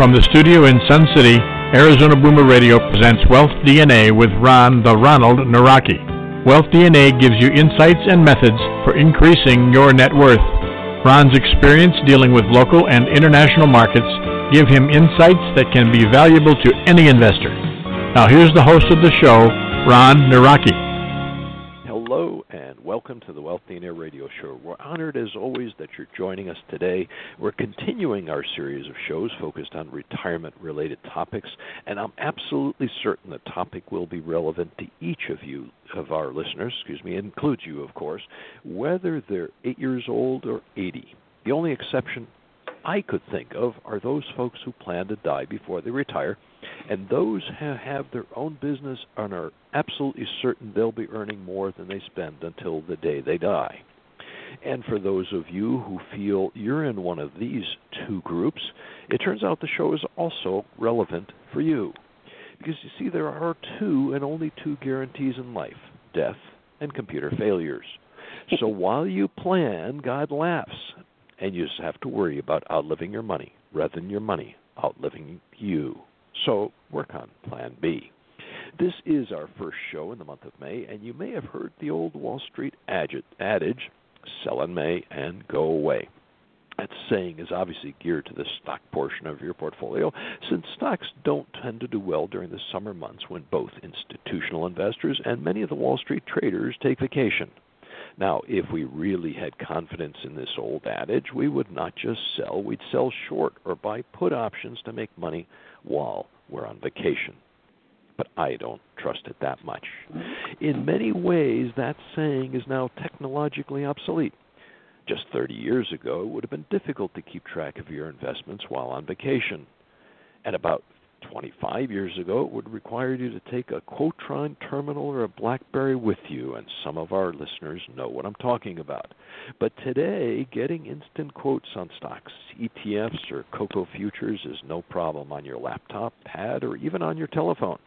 [0.00, 1.36] From the studio in Sun City,
[1.76, 6.00] Arizona Boomer Radio presents Wealth DNA with Ron the Ronald Nawrocki.
[6.46, 10.40] Wealth DNA gives you insights and methods for increasing your net worth.
[11.04, 14.08] Ron's experience dealing with local and international markets
[14.56, 17.52] give him insights that can be valuable to any investor.
[18.16, 19.52] Now here's the host of the show,
[19.84, 20.89] Ron Nawrocki.
[22.90, 24.58] Welcome to the Wealth DNA Radio Show.
[24.64, 27.06] We're honored as always that you're joining us today.
[27.38, 31.48] We're continuing our series of shows focused on retirement related topics,
[31.86, 36.32] and I'm absolutely certain the topic will be relevant to each of you, of our
[36.32, 38.22] listeners, excuse me, includes you, of course,
[38.64, 41.14] whether they're eight years old or 80.
[41.44, 42.26] The only exception
[42.84, 46.38] I could think of are those folks who plan to die before they retire,
[46.90, 51.72] and those who have their own business and are absolutely certain they'll be earning more
[51.78, 53.78] than they spend until the day they die.
[54.64, 57.62] And for those of you who feel you're in one of these
[58.06, 58.60] two groups,
[59.08, 61.92] it turns out the show is also relevant for you.
[62.58, 65.72] Because you see, there are two and only two guarantees in life
[66.12, 66.36] death
[66.80, 67.86] and computer failures.
[68.58, 70.72] So while you plan, God laughs
[71.40, 75.40] and you just have to worry about outliving your money rather than your money outliving
[75.56, 75.96] you.
[76.44, 78.10] So work on Plan B.
[78.78, 81.72] This is our first show in the month of May, and you may have heard
[81.80, 83.90] the old Wall Street adage
[84.44, 86.08] sell in May and go away.
[86.78, 90.12] That saying is obviously geared to the stock portion of your portfolio,
[90.48, 95.20] since stocks don't tend to do well during the summer months when both institutional investors
[95.24, 97.50] and many of the Wall Street traders take vacation.
[98.16, 102.62] Now, if we really had confidence in this old adage, we would not just sell,
[102.62, 105.46] we'd sell short or buy put options to make money
[105.82, 107.34] while we're on vacation.
[108.16, 109.84] But I don't trust it that much.
[110.60, 114.34] In many ways, that saying is now technologically obsolete.
[115.08, 118.64] Just 30 years ago, it would have been difficult to keep track of your investments
[118.68, 119.66] while on vacation.
[120.44, 120.84] And about
[121.30, 125.96] 25 years ago, it would require you to take a Quotron terminal or a Blackberry
[125.96, 129.12] with you, and some of our listeners know what I'm talking about.
[129.58, 135.44] But today, getting instant quotes on stocks, ETFs, or Cocoa futures is no problem on
[135.44, 137.78] your laptop, pad, or even on your telephone.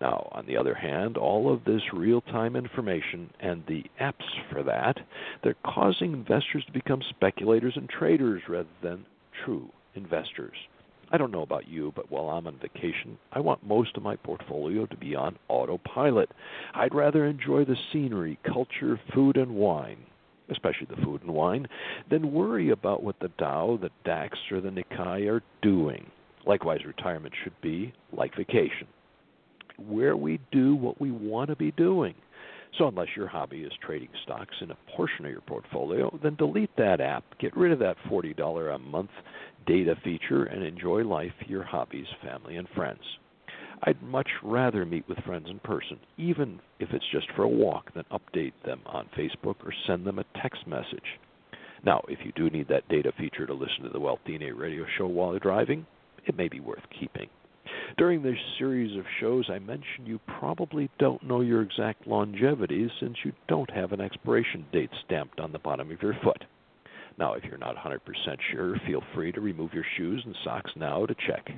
[0.00, 4.62] Now, on the other hand, all of this real time information and the apps for
[4.62, 4.96] that,
[5.42, 9.04] they're causing investors to become speculators and traders rather than
[9.44, 10.56] true investors.
[11.12, 14.14] I don't know about you, but while I'm on vacation, I want most of my
[14.16, 16.30] portfolio to be on autopilot.
[16.74, 19.98] I'd rather enjoy the scenery, culture, food, and wine,
[20.50, 21.66] especially the food and wine,
[22.10, 26.06] than worry about what the Dow, the DAX, or the Nikkei are doing.
[26.46, 28.86] Likewise, retirement should be like vacation,
[29.88, 32.14] where we do what we want to be doing.
[32.78, 36.74] So, unless your hobby is trading stocks in a portion of your portfolio, then delete
[36.76, 39.10] that app, get rid of that $40 a month
[39.66, 43.00] data feature, and enjoy life, your hobbies, family, and friends.
[43.82, 47.92] I'd much rather meet with friends in person, even if it's just for a walk,
[47.94, 51.18] than update them on Facebook or send them a text message.
[51.84, 54.84] Now, if you do need that data feature to listen to the Wealth DNA radio
[54.98, 55.86] show while you're driving,
[56.26, 57.28] it may be worth keeping.
[57.96, 63.16] During this series of shows, I mentioned you probably don't know your exact longevity since
[63.24, 66.44] you don't have an expiration date stamped on the bottom of your foot.
[67.18, 67.98] Now, if you're not 100%
[68.52, 71.50] sure, feel free to remove your shoes and socks now to check.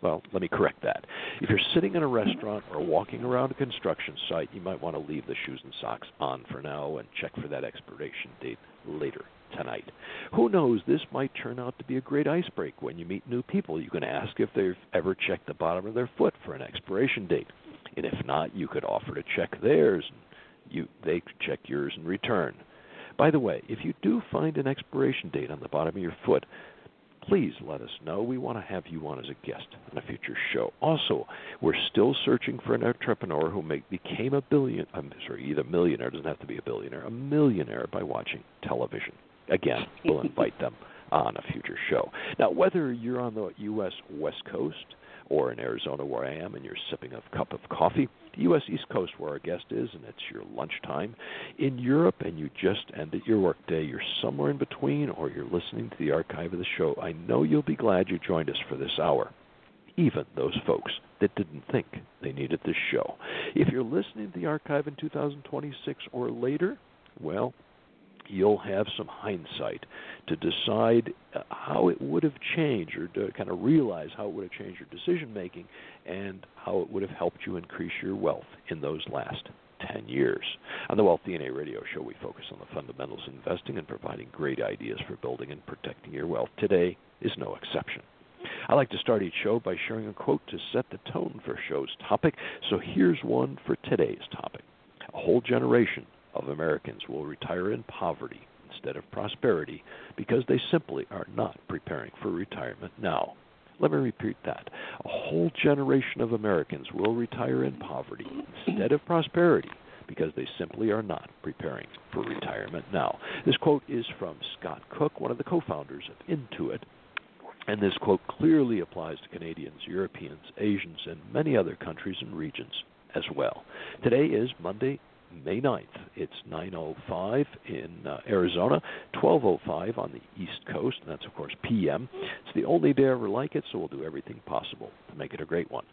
[0.00, 1.04] Well, let me correct that.
[1.40, 4.94] If you're sitting in a restaurant or walking around a construction site, you might want
[4.94, 8.58] to leave the shoes and socks on for now and check for that expiration date
[8.86, 9.24] later
[9.56, 9.90] tonight.
[10.34, 13.42] Who knows, this might turn out to be a great icebreaker when you meet new
[13.42, 13.80] people.
[13.80, 17.26] You can ask if they've ever checked the bottom of their foot for an expiration
[17.26, 17.48] date.
[17.96, 20.18] And if not, you could offer to check theirs and
[20.70, 22.54] you they could check yours in return.
[23.18, 26.16] By the way, if you do find an expiration date on the bottom of your
[26.24, 26.46] foot,
[27.28, 28.22] please let us know.
[28.22, 30.72] We want to have you on as a guest on a future show.
[30.80, 31.26] Also,
[31.60, 34.86] we're still searching for an entrepreneur who make, became a billion.
[34.94, 39.12] I'm sorry, either millionaire doesn't have to be a billionaire, a millionaire by watching television.
[39.50, 40.74] Again, we'll invite them
[41.10, 42.10] on a future show.
[42.38, 43.92] Now, whether you're on the U.S.
[44.10, 44.76] West Coast
[45.28, 48.62] or in Arizona where I am and you're sipping a cup of coffee, the U.S.
[48.68, 51.14] East Coast where our guest is and it's your lunchtime,
[51.58, 55.90] in Europe and you just ended your workday, you're somewhere in between or you're listening
[55.90, 58.76] to the archive of the show, I know you'll be glad you joined us for
[58.76, 59.32] this hour.
[59.96, 61.86] Even those folks that didn't think
[62.22, 63.16] they needed this show.
[63.56, 66.78] If you're listening to the archive in 2026 or later,
[67.20, 67.52] well,
[68.28, 69.84] you'll have some hindsight
[70.26, 74.32] to decide uh, how it would have changed or to kind of realize how it
[74.32, 75.66] would have changed your decision making
[76.06, 79.48] and how it would have helped you increase your wealth in those last
[79.92, 80.44] 10 years.
[80.90, 84.28] On the Wealth DNA radio show, we focus on the fundamentals of investing and providing
[84.32, 86.48] great ideas for building and protecting your wealth.
[86.58, 88.02] Today is no exception.
[88.68, 91.58] I like to start each show by sharing a quote to set the tone for
[91.68, 92.34] show's topic.
[92.70, 94.62] So here's one for today's topic.
[95.14, 96.06] A whole generation
[96.38, 98.40] of Americans will retire in poverty
[98.70, 99.82] instead of prosperity
[100.16, 103.34] because they simply are not preparing for retirement now.
[103.80, 104.68] Let me repeat that.
[105.04, 108.26] A whole generation of Americans will retire in poverty
[108.66, 109.70] instead of prosperity
[110.08, 113.18] because they simply are not preparing for retirement now.
[113.46, 116.80] This quote is from Scott Cook, one of the co founders of Intuit.
[117.68, 122.72] And this quote clearly applies to Canadians, Europeans, Asians, and many other countries and regions
[123.14, 123.62] as well.
[124.02, 124.98] Today is Monday,
[125.44, 125.86] May 9th.
[126.16, 128.80] It's 9:05 in uh, Arizona,
[129.14, 132.08] 12:05 on the East Coast, and that's of course PM.
[132.14, 135.40] It's the only day ever like it, so we'll do everything possible to make it
[135.40, 135.84] a great one.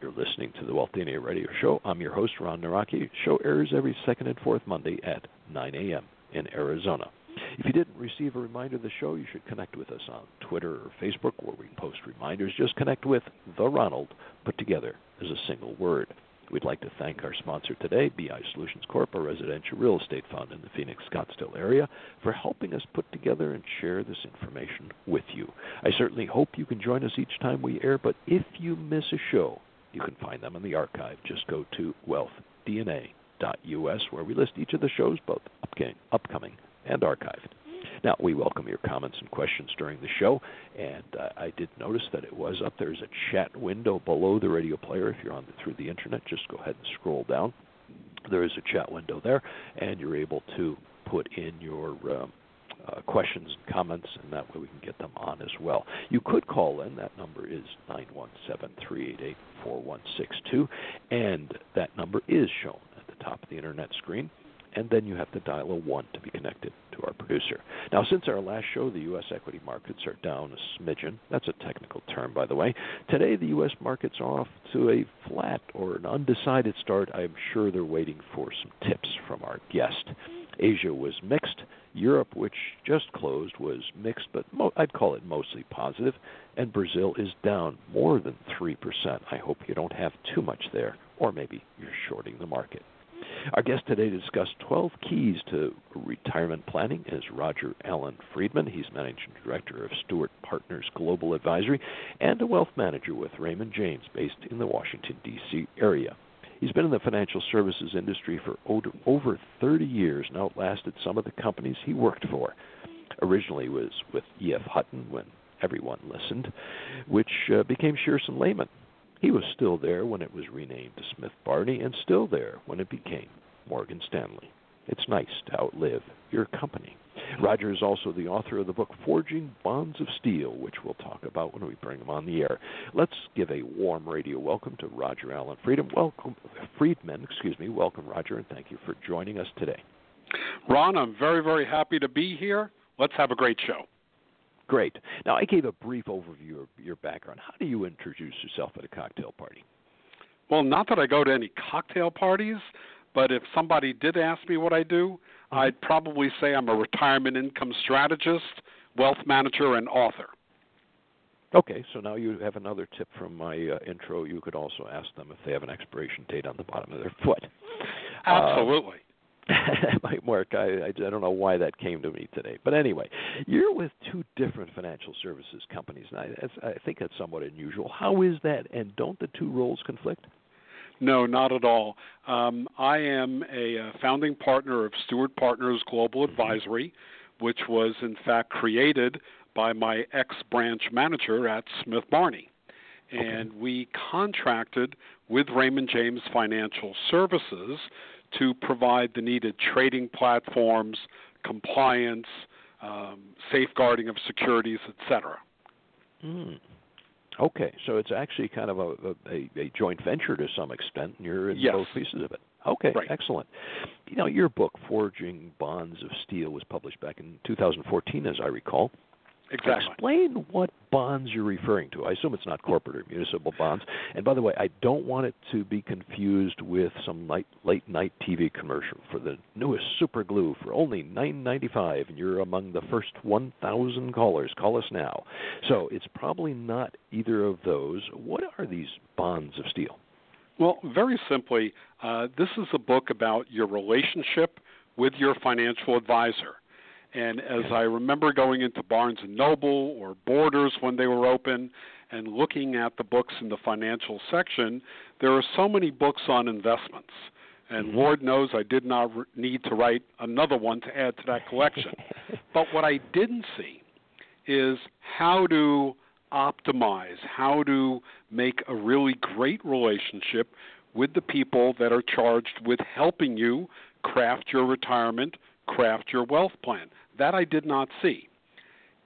[0.00, 1.80] You're listening to the Wealth DNA Radio Show.
[1.84, 3.10] I'm your host Ron Nawrocki.
[3.24, 6.04] Show airs every second and fourth Monday at 9 a.m.
[6.32, 7.10] in Arizona.
[7.58, 10.22] If you didn't receive a reminder of the show, you should connect with us on
[10.40, 12.52] Twitter or Facebook, where we post reminders.
[12.56, 13.22] Just connect with
[13.56, 14.08] the Ronald,
[14.44, 16.08] put together as a single word.
[16.50, 20.50] We'd like to thank our sponsor today, BI Solutions Corp., a residential real estate fund
[20.50, 21.88] in the Phoenix Scottsdale area,
[22.22, 25.52] for helping us put together and share this information with you.
[25.82, 29.04] I certainly hope you can join us each time we air, but if you miss
[29.12, 29.60] a show,
[29.92, 31.18] you can find them in the archive.
[31.24, 35.42] Just go to wealthdna.us, where we list each of the shows, both
[36.12, 36.56] upcoming
[36.86, 37.48] and archived.
[38.04, 40.40] Now, we welcome your comments and questions during the show,
[40.78, 42.74] and uh, I did notice that it was up.
[42.78, 45.10] There's a chat window below the radio player.
[45.10, 47.52] If you're on the, through the internet, just go ahead and scroll down.
[48.30, 49.42] There is a chat window there,
[49.78, 50.76] and you're able to
[51.10, 52.32] put in your um,
[52.86, 55.84] uh, questions and comments, and that way we can get them on as well.
[56.10, 56.94] You could call in.
[56.96, 57.64] That number is
[59.66, 60.68] 917-388-4162,
[61.10, 64.30] and that number is shown at the top of the internet screen
[64.78, 67.60] and then you have to dial a 1 to be connected to our producer.
[67.92, 69.24] Now, since our last show, the U.S.
[69.34, 71.18] equity markets are down a smidgen.
[71.30, 72.72] That's a technical term, by the way.
[73.10, 73.72] Today, the U.S.
[73.80, 77.08] markets are off to a flat or an undecided start.
[77.12, 80.10] I'm sure they're waiting for some tips from our guest.
[80.60, 81.62] Asia was mixed.
[81.94, 82.54] Europe, which
[82.86, 86.14] just closed, was mixed, but mo- I'd call it mostly positive.
[86.56, 88.76] And Brazil is down more than 3%.
[89.32, 92.82] I hope you don't have too much there, or maybe you're shorting the market.
[93.54, 98.66] Our guest today to discuss 12 keys to retirement planning is Rodger Alan Friedman.
[98.66, 101.80] He's Managing Director of Steward Partners Global Advisory
[102.20, 105.66] and a wealth manager with Raymond James based in the Washington, D.C.
[105.80, 106.16] area.
[106.60, 108.56] He's been in the financial services industry for
[109.06, 112.54] over 30 years and outlasted some of the companies he worked for.
[113.22, 114.62] Originally was with E.F.
[114.62, 115.24] Hutton when
[115.62, 116.52] everyone listened,
[117.06, 118.68] which uh, became Shearson Lehman
[119.20, 122.80] he was still there when it was renamed to Smith Barney and still there when
[122.80, 123.28] it became
[123.68, 124.50] Morgan Stanley.
[124.86, 126.96] It's nice to outlive your company.
[127.42, 131.24] Rodger is also the author of the book Forging Bonds of Steel, which we'll talk
[131.24, 132.58] about when we bring him on the air.
[132.94, 135.90] Let's give a warm radio welcome to Rodger Alan Friedman.
[135.94, 136.36] Welcome,
[136.78, 137.68] Friedman, excuse me.
[137.68, 139.82] Welcome, Rodger, and thank you for joining us today.
[140.68, 142.70] Ron, I'm very, very happy to be here.
[142.98, 143.82] Let's have a great show.
[144.68, 144.96] Great.
[145.24, 147.40] Now, I gave a brief overview of your background.
[147.44, 149.64] How do you introduce yourself at a cocktail party?
[150.50, 152.58] Well, not that I go to any cocktail parties,
[153.14, 155.18] but if somebody did ask me what I do,
[155.52, 155.58] mm-hmm.
[155.58, 158.44] I'd probably say I'm a retirement income strategist,
[158.96, 160.28] wealth manager, and author.
[161.54, 164.24] Okay, so now you have another tip from my uh, intro.
[164.24, 167.00] You could also ask them if they have an expiration date on the bottom of
[167.00, 167.42] their foot.
[168.26, 168.96] Absolutely.
[168.96, 169.07] Uh,
[169.48, 170.48] that might work.
[170.52, 173.08] I, I I don't know why that came to me today, but anyway,
[173.46, 177.90] you're with two different financial services companies, and I, I think that's somewhat unusual.
[177.94, 178.66] How is that?
[178.72, 180.26] And don't the two roles conflict?
[181.00, 181.96] No, not at all.
[182.26, 186.32] Um, I am a uh, founding partner of Steward Partners Global mm-hmm.
[186.32, 186.92] Advisory,
[187.40, 189.20] which was in fact created
[189.54, 192.50] by my ex branch manager at Smith Barney.
[193.10, 194.94] And we contracted
[195.28, 197.78] with Raymond James Financial Services
[198.38, 200.98] to provide the needed trading platforms,
[201.44, 202.26] compliance,
[202.82, 203.20] um,
[203.50, 205.36] safeguarding of securities, etc.
[206.24, 206.58] Mm.
[207.40, 208.94] Okay, so it's actually kind of a,
[209.30, 211.72] a, a joint venture to some extent, and you're in yes.
[211.72, 212.40] both pieces of it.
[212.66, 213.06] Okay, right.
[213.10, 213.48] excellent.
[214.08, 218.48] You know, your book, Forging Bonds of Steel, was published back in 2014, as I
[218.48, 218.90] recall.
[219.50, 219.86] Exactly.
[219.92, 222.04] Explain what bonds you're referring to.
[222.04, 223.84] I assume it's not corporate or municipal bonds.
[224.14, 227.28] And by the way, I don't want it to be confused with some
[227.64, 232.72] late night TV commercial for the newest super glue for only $9.95, and you're among
[232.72, 234.52] the first 1,000 callers.
[234.58, 235.24] Call us now.
[235.68, 238.02] So it's probably not either of those.
[238.12, 239.98] What are these bonds of steel?
[240.58, 244.58] Well, very simply, uh, this is a book about your relationship
[244.96, 246.56] with your financial advisor.
[247.14, 251.70] And as I remember going into Barnes and Noble or Borders when they were open
[252.10, 254.82] and looking at the books in the financial section,
[255.20, 257.10] there are so many books on investments.
[257.70, 257.96] And mm-hmm.
[257.96, 261.48] Lord knows I did not re- need to write another one to add to that
[261.48, 261.92] collection.
[262.54, 263.82] but what I didn't see
[264.46, 264.78] is
[265.18, 265.94] how to
[266.32, 268.00] optimize, how to
[268.30, 270.54] make a really great relationship
[270.94, 273.68] with the people that are charged with helping you
[274.02, 275.36] craft your retirement,
[275.66, 276.88] craft your wealth plan.
[277.18, 278.28] That I did not see.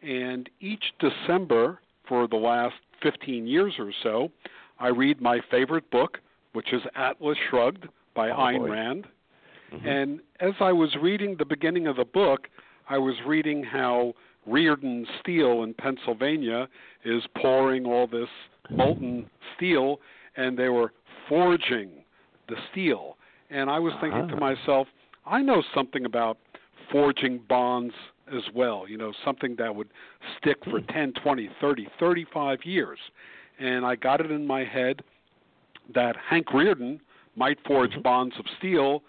[0.03, 1.79] And each December
[2.09, 4.31] for the last 15 years or so,
[4.79, 6.19] I read my favorite book,
[6.53, 8.71] which is Atlas Shrugged by oh, Ayn boy.
[8.71, 9.07] Rand.
[9.73, 9.87] Mm-hmm.
[9.87, 12.49] And as I was reading the beginning of the book,
[12.89, 14.15] I was reading how
[14.49, 16.69] Rearden Steel in Pennsylvania
[17.05, 18.29] is pouring all this
[18.71, 20.01] molten steel,
[20.37, 20.93] and they were
[21.29, 21.91] forging
[22.49, 23.17] the steel.
[23.51, 24.35] And I was thinking uh-huh.
[24.35, 24.89] to myself,
[25.25, 26.39] I know something about
[26.93, 27.95] forging bonds
[28.29, 29.89] as well, you know, something that would
[30.39, 30.93] stick for Hmm.
[30.93, 32.99] 10, 20, 30, 35 years.
[33.59, 35.03] And I got it in my head
[35.95, 37.01] that Hank Rearden
[37.35, 38.03] might forge Mm-hmm.
[38.03, 39.03] bonds of steel,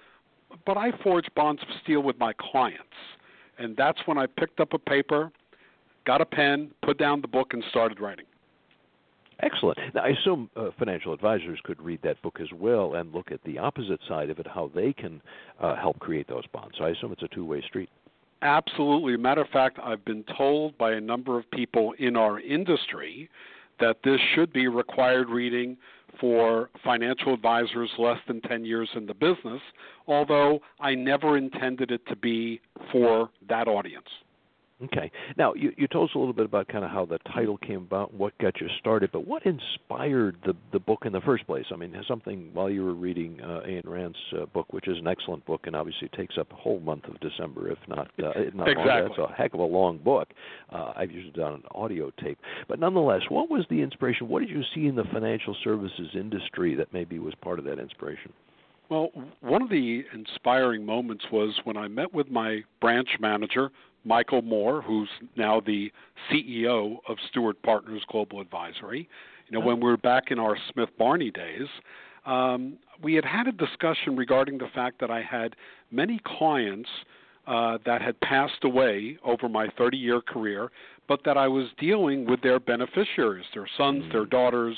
[0.65, 2.83] but I forge bonds of steel with my clients.
[3.59, 5.31] And that's when I picked up a paper,
[6.05, 8.25] got a pen, put down the book, and started writing.
[9.41, 9.77] Excellent.
[9.93, 13.43] Now, I assume uh, financial advisors could read that book as well and look at
[13.43, 15.21] the opposite side of it, how they can
[15.59, 16.75] uh, help create those bonds.
[16.77, 17.89] So I assume it's a two-way street.
[18.41, 19.15] Absolutely.
[19.17, 23.29] Matter of fact, I've been told by a number of people in our industry
[23.79, 25.77] that this should be required reading
[26.19, 29.61] for financial advisors less than 10 years in the business,
[30.07, 32.61] although I never intended it to be
[32.91, 34.07] for that audience.
[34.81, 35.11] Okay.
[35.37, 37.77] Now, you, you told us a little bit about kind of how the title came
[37.77, 41.65] about, what got you started, but what inspired the the book in the first place?
[41.71, 45.07] I mean, something while you were reading uh, Ayn Rand's uh, book, which is an
[45.07, 48.67] excellent book, and obviously takes up a whole month of December, if not uh, not
[48.67, 48.73] exactly.
[48.73, 49.09] longer.
[49.09, 50.29] That's a heck of a long book.
[50.71, 54.27] Uh, I've usually done an audio tape, but nonetheless, what was the inspiration?
[54.27, 57.79] What did you see in the financial services industry that maybe was part of that
[57.79, 58.33] inspiration?
[58.89, 59.09] Well,
[59.41, 63.71] one of the inspiring moments was when I met with my branch manager,
[64.03, 65.91] Michael Moore, who's now the
[66.31, 69.07] CEO of Steward Partners Global Advisory.
[69.47, 71.67] You know, when we were back in our Smith Barney days,
[72.25, 75.55] um, we had had a discussion regarding the fact that I had
[75.91, 76.89] many clients
[77.47, 80.71] uh, that had passed away over my 30 year career,
[81.07, 84.77] but that I was dealing with their beneficiaries, their sons, their daughters,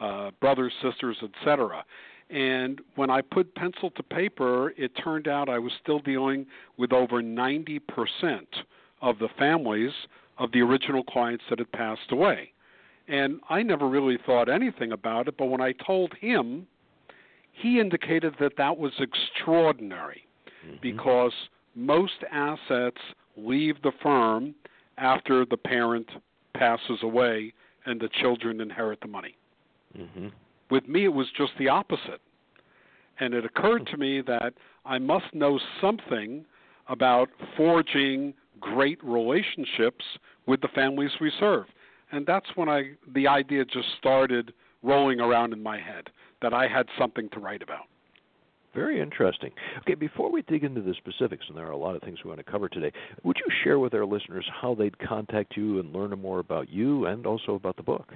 [0.00, 1.84] uh, brothers, sisters, etc.
[2.30, 6.92] And when I put pencil to paper, it turned out I was still dealing with
[6.92, 7.80] over 90%
[9.02, 9.92] of the families
[10.38, 12.52] of the original clients that had passed away.
[13.06, 16.66] And I never really thought anything about it, but when I told him,
[17.52, 20.24] he indicated that that was extraordinary
[20.64, 20.76] Mm-hmm.
[20.80, 21.32] because
[21.74, 23.00] most assets
[23.36, 24.54] leave the firm
[24.98, 26.08] after the parent
[26.54, 27.52] passes away
[27.86, 29.36] and the children inherit the money.
[29.98, 30.28] Mm-hmm.
[30.74, 32.20] With me, it was just the opposite.
[33.20, 34.54] And it occurred to me that
[34.84, 36.44] I must know something
[36.88, 40.04] about forging great relationships
[40.46, 41.66] with the families we serve.
[42.10, 44.52] And that's when I the idea just started
[44.82, 46.10] rolling around in my head
[46.42, 47.86] that I had something to write about.
[48.74, 49.52] Very interesting.
[49.82, 52.30] Okay, before we dig into the specifics, and there are a lot of things we
[52.30, 52.90] want to cover today,
[53.22, 57.06] would you share with our listeners how they'd contact you and learn more about you
[57.06, 58.12] and also about the book?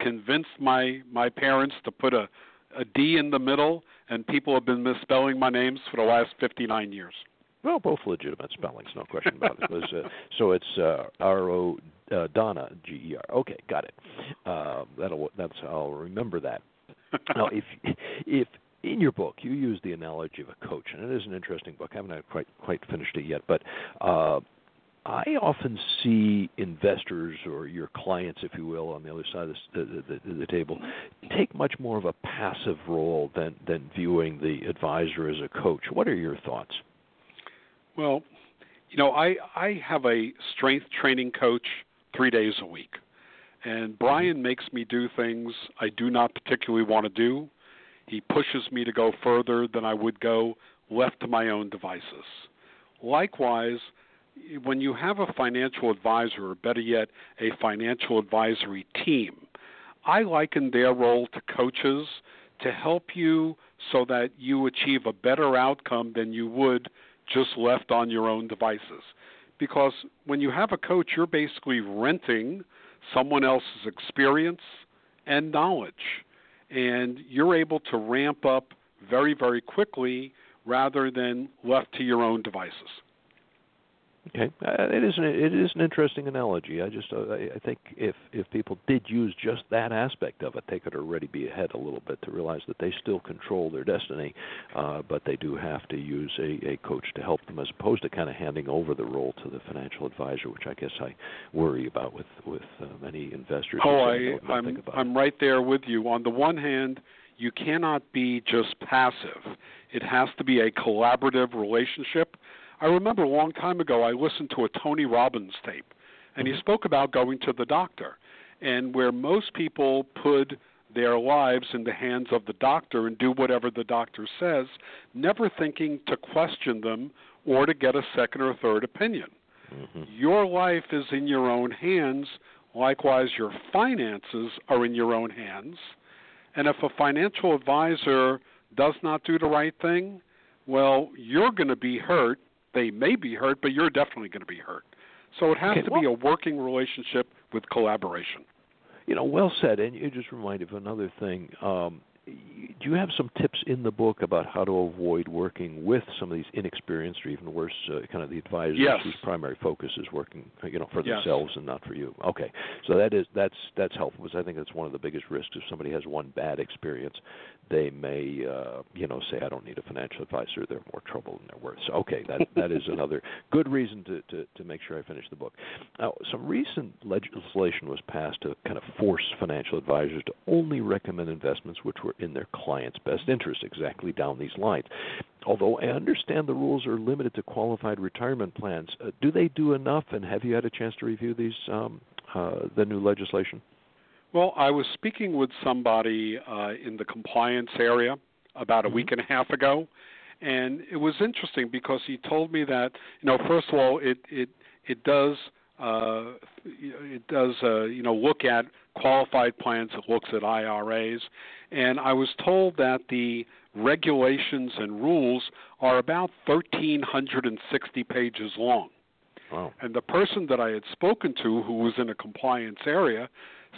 [0.00, 2.30] convinced my my parents to put a
[2.78, 6.30] a D in the middle, and people have been misspelling my names for the last
[6.40, 7.14] 59 years.
[7.64, 9.64] Well, both legitimate spellings, no question about it.
[9.64, 11.78] it was, uh, so it's uh, R O
[12.12, 13.36] uh, Donna G E R.
[13.38, 13.94] Okay, got it.
[14.46, 16.62] Uh, that'll that's I'll remember that.
[17.36, 17.64] now, if
[18.26, 18.48] if
[18.82, 21.74] in your book you use the analogy of a coach, and it is an interesting
[21.78, 21.90] book.
[21.92, 23.62] I haven't quite quite finished it yet, but
[24.00, 24.40] uh,
[25.04, 29.56] I often see investors or your clients, if you will, on the other side of
[29.74, 30.78] the, the, the, the table,
[31.36, 35.82] take much more of a passive role than than viewing the advisor as a coach.
[35.92, 36.74] What are your thoughts?
[37.98, 38.22] Well,
[38.90, 41.66] you know, I I have a strength training coach
[42.16, 42.94] 3 days a week.
[43.64, 44.04] And mm-hmm.
[44.04, 47.48] Brian makes me do things I do not particularly want to do.
[48.06, 50.56] He pushes me to go further than I would go
[50.90, 52.24] left to my own devices.
[53.02, 53.80] Likewise,
[54.62, 57.08] when you have a financial advisor, or better yet,
[57.40, 59.34] a financial advisory team,
[60.06, 62.06] I liken their role to coaches
[62.60, 63.56] to help you
[63.92, 66.88] so that you achieve a better outcome than you would
[67.32, 69.02] just left on your own devices.
[69.58, 69.92] Because
[70.26, 72.64] when you have a coach, you're basically renting
[73.12, 74.60] someone else's experience
[75.26, 75.94] and knowledge.
[76.70, 78.74] And you're able to ramp up
[79.08, 80.32] very, very quickly
[80.66, 82.72] rather than left to your own devices.
[84.34, 86.82] Okay, uh, it is an it is an interesting analogy.
[86.82, 90.54] I just uh, I I think if if people did use just that aspect of
[90.56, 93.70] it, they could already be ahead a little bit to realize that they still control
[93.70, 94.34] their destiny,
[94.74, 98.02] uh, but they do have to use a, a coach to help them, as opposed
[98.02, 101.14] to kind of handing over the role to the financial advisor, which I guess I
[101.52, 103.80] worry about with with uh, many investors.
[103.84, 106.08] Oh, I, I'm I'm right there with you.
[106.08, 107.00] On the one hand,
[107.38, 109.56] you cannot be just passive.
[109.92, 112.36] It has to be a collaborative relationship.
[112.80, 115.92] I remember a long time ago I listened to a Tony Robbins tape,
[116.36, 116.60] and he mm-hmm.
[116.60, 118.18] spoke about going to the doctor,
[118.60, 120.58] and where most people put
[120.94, 124.66] their lives in the hands of the doctor and do whatever the doctor says,
[125.14, 127.10] never thinking to question them
[127.46, 129.28] or to get a second or third opinion.
[129.74, 130.04] Mm-hmm.
[130.16, 132.26] Your life is in your own hands.
[132.74, 135.76] Likewise, your finances are in your own hands.
[136.56, 138.40] And if a financial advisor
[138.76, 140.20] does not do the right thing,
[140.66, 142.38] well, you're going to be hurt.
[142.74, 144.84] They may be hurt, but you're definitely going to be hurt.
[145.38, 148.44] So it has Okay, to be a working relationship with collaboration.
[149.06, 149.80] You know, well said.
[149.80, 151.50] And you just reminded of another thing.
[151.62, 152.00] Um,
[152.80, 156.30] do you have some tips in the book about how to avoid working with some
[156.30, 159.00] of these inexperienced, or even worse, uh, kind of the advisors Yes.
[159.02, 161.24] whose primary focus is working, you know, for Yes.
[161.24, 162.14] themselves and not for you?
[162.24, 162.52] Okay,
[162.86, 165.56] so that is that's that's helpful because I think that's one of the biggest risks.
[165.56, 167.16] If somebody has one bad experience,
[167.70, 170.64] they may, uh, you know, say, "I don't need a financial advisor.
[170.68, 174.22] They're more trouble than they're worth." So, okay, that that is another good reason to,
[174.28, 175.54] to to make sure I finish the book.
[175.98, 181.28] Now, some recent legislation was passed to kind of force financial advisors to only recommend
[181.28, 184.86] investments which were in their client's best interest, exactly down these lines.
[185.46, 189.74] Although I understand the rules are limited to qualified retirement plans, uh, do they do
[189.74, 190.04] enough?
[190.10, 192.00] And have you had a chance to review these um,
[192.34, 193.62] uh, the new legislation?
[194.32, 198.16] Well, I was speaking with somebody uh, in the compliance area
[198.54, 199.88] about a week and a half ago,
[200.42, 204.18] and it was interesting because he told me that you know first of all it
[204.30, 204.50] it
[204.86, 205.36] it does
[205.78, 206.32] uh,
[206.64, 211.20] it does uh, you know look at qualified plans, it looks at IRAs,
[211.70, 215.42] and I was told that the regulations and rules
[215.80, 218.88] are about 1,360 pages long.
[219.52, 219.72] Wow.
[219.80, 223.28] And the person that I had spoken to, who was in a compliance area,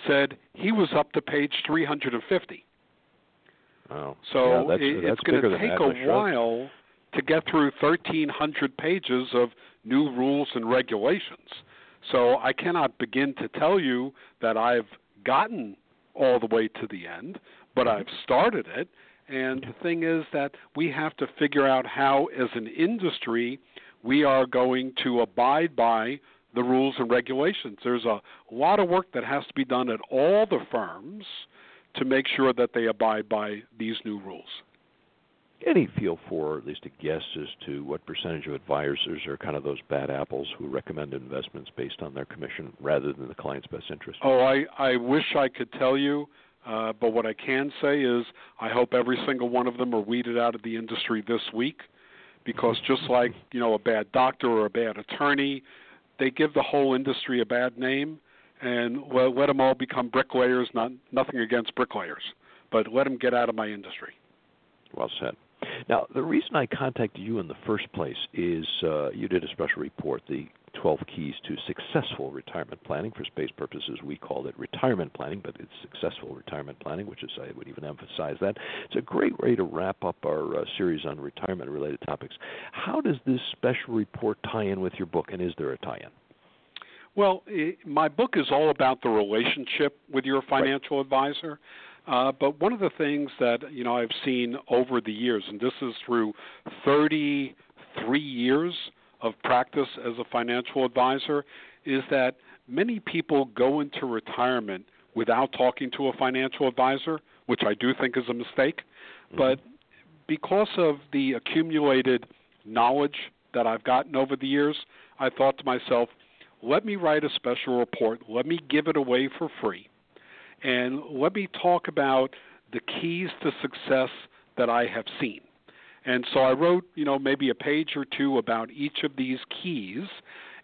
[0.07, 2.65] said he was up to page 350.
[3.91, 4.17] Wow.
[4.33, 6.71] So yeah, that's, it, that's it's going to take a while
[7.15, 9.51] to get through 1,300 pages of
[9.85, 11.49] new rules and regulations.
[12.11, 14.89] So I cannot begin to tell you that I've
[15.25, 15.77] gotten
[16.15, 17.39] all the way to the end,
[17.75, 18.01] but Mm-hmm.
[18.01, 18.89] I've started it.
[19.29, 23.61] And the thing is that we have to figure out how, as an industry,
[24.03, 26.19] we are going to abide by
[26.55, 27.79] the rules and regulations.
[27.85, 31.25] There's a lot of work that has to be done at all the firms
[31.95, 34.49] to make sure that they abide by these new rules.
[35.67, 39.37] Any feel for, or at least a guess as to what percentage of advisors are
[39.37, 43.35] kind of those bad apples who recommend investments based on their commission rather than the
[43.35, 44.19] client's best interest?
[44.25, 46.27] Oh, I, I wish I could tell you,
[46.67, 48.25] uh, but what I can say is
[48.59, 51.81] I hope every single one of them are weeded out of the industry this week
[52.45, 55.63] because just like you know a bad doctor or a bad attorney,
[56.19, 58.19] they give the whole industry a bad name,
[58.63, 60.69] and well, let them all become bricklayers.
[60.73, 62.23] Not nothing against bricklayers,
[62.73, 64.15] but let them get out of my industry.
[64.95, 65.37] Well said.
[65.89, 69.49] Now, the reason I contacted you in the first place is uh, you did a
[69.49, 70.47] special report, the
[70.81, 73.13] 12 keys to successful retirement planning.
[73.17, 77.31] For space purposes, we called it retirement planning, but it's successful retirement planning, which is,
[77.41, 78.57] I would even emphasize that.
[78.87, 82.35] It's a great way to wrap up our uh, series on retirement related topics.
[82.73, 86.01] How does this special report tie in with your book, and is there a tie
[86.03, 86.11] in?
[87.17, 91.05] Well, it, my book is all about the relationship with your financial right.
[91.05, 91.59] advisor.
[92.07, 95.61] Uh, but one of the things that you know I've seen over the years, and
[95.61, 96.33] this is through
[96.85, 98.75] 33 years
[99.21, 101.45] of practice as a financial advisor
[101.85, 102.37] is that
[102.69, 104.85] many people go into retirement
[105.15, 108.81] without talking to a financial advisor, which I do think is a mistake.
[109.33, 109.39] Mm-hmm.
[109.39, 109.61] But
[110.27, 112.27] because of the accumulated
[112.65, 113.17] knowledge
[113.53, 114.77] that I've gotten over the years,
[115.19, 116.09] I thought to myself,
[116.63, 119.89] let me write a special report, let me give it away for free,
[120.63, 122.35] and let me talk about
[122.73, 124.11] the keys to success
[124.57, 125.41] that I have seen.
[126.05, 129.39] And so I wrote, you know, maybe a page or two about each of these
[129.63, 130.07] keys.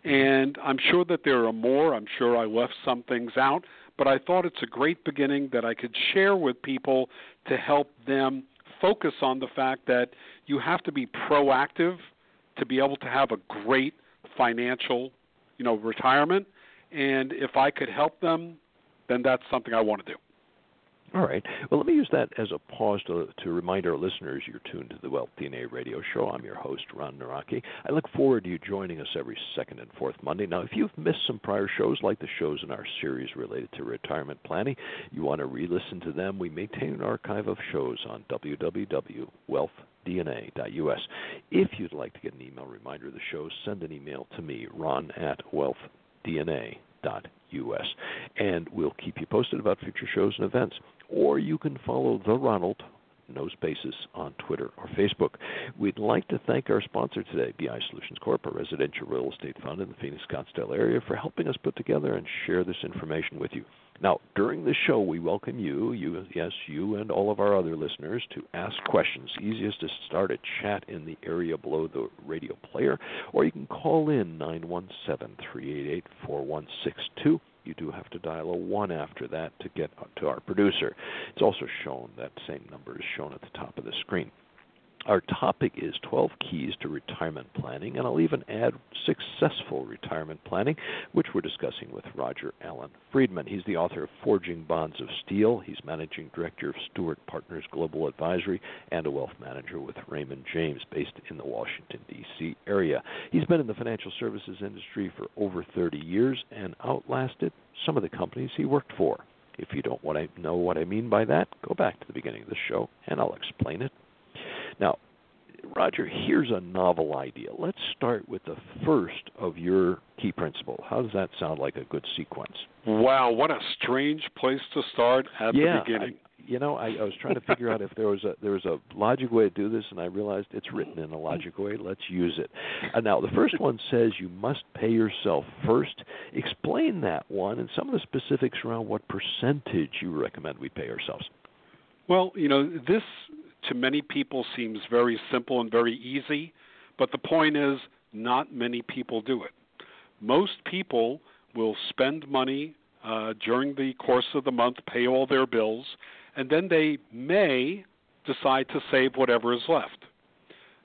[0.05, 1.95] And I'm sure that there are more.
[1.95, 3.65] I'm sure I left some things out.
[3.99, 7.09] But I thought it's a great beginning that I could share with people
[7.49, 8.45] to help them
[8.81, 10.11] focus on the fact that
[10.47, 11.97] you have to be proactive
[12.59, 13.95] to be able to have a great
[14.37, 15.11] financial,
[15.59, 16.47] you know, retirement.
[16.93, 18.57] And if I could help them,
[19.09, 20.19] then that's something I want to do.
[21.15, 21.43] All right.
[21.71, 24.91] Well, let me use that as a pause to, to remind our listeners you're tuned
[24.91, 26.29] to the Wealth DNA radio show.
[26.29, 27.63] I'm your host, Ron Nawrocki.
[27.89, 30.47] I look forward to you joining us every second and fourth Monday.
[30.47, 33.85] Now, if you've missed some prior shows, like the shows in our series related to
[33.85, 34.77] retirement planning,
[35.11, 41.01] you want to re listen to them, we maintain an archive of shows on www.wealthdna.us.
[41.51, 44.43] If you'd like to get an email reminder of the show, send an email to
[44.43, 46.77] me, ron at wealthdna.us.
[48.39, 50.77] And we'll keep you posted about future shows and events
[51.09, 52.83] or you can follow The Ronald,
[53.29, 55.35] no spaces, on Twitter or Facebook.
[55.79, 59.81] We'd like to thank our sponsor today, BI Solutions Corp., a residential real estate fund
[59.81, 63.51] in the Phoenix Scottsdale area, for helping us put together and share this information with
[63.53, 63.65] you.
[64.03, 67.77] Now, during the show, we welcome you, you, yes, you, and all of our other
[67.77, 69.31] listeners to ask questions.
[69.41, 72.99] Easiest to start a chat in the area below the radio player,
[73.33, 78.93] or you can call in 917 388 4162 you do have to dial a 1
[78.93, 80.95] after that to get to our producer.
[81.33, 84.31] It's also shown, that same number is shown at the top of the screen.
[85.07, 88.73] Our topic is 12 keys to retirement planning, and I'll even add
[89.07, 90.75] successful retirement planning,
[91.13, 93.47] which we're discussing with Rodger Alan Friedman.
[93.47, 95.61] He's the author of Forging Bonds of Steel.
[95.61, 100.81] He's managing director of Steward Partners Global Advisory and a wealth manager with Raymond James,
[100.91, 102.57] based in the Washington, D.C.
[102.67, 103.01] area.
[103.31, 107.53] He's been in the financial services industry for over 30 years and outlasted
[107.85, 109.21] some of the companies he worked for.
[109.57, 112.13] If you don't want to know what I mean by that, go back to the
[112.13, 113.93] beginning of the show and I'll explain it
[114.81, 114.99] now,
[115.75, 117.49] Rodger, here's a novel idea.
[117.57, 120.81] Let's start with the first of your key principles.
[120.89, 122.55] How does that sound like a good sequence?
[122.87, 126.15] Wow, what a strange place to start at yeah, the beginning.
[126.15, 128.53] I, you know, I, I was trying to figure out if there was a there
[128.53, 131.65] was a logical way to do this, and I realized it's written in a logical
[131.65, 131.77] way.
[131.77, 132.51] Let's use it.
[132.95, 136.05] Uh, now, the first one says you must pay yourself first.
[136.35, 140.89] Explain that one and some of the specifics around what percentage you recommend we pay
[140.89, 141.25] ourselves.
[142.09, 143.03] Well, you know, this
[143.69, 146.53] to many people seems very simple and very easy,
[146.99, 147.79] but the point is,
[148.13, 149.51] not many people do it.
[150.21, 151.21] Most people
[151.55, 152.75] will spend money
[153.05, 155.85] uh, during the course of the month, pay all their bills,
[156.37, 157.85] and then they may
[158.25, 160.05] decide to save whatever is left.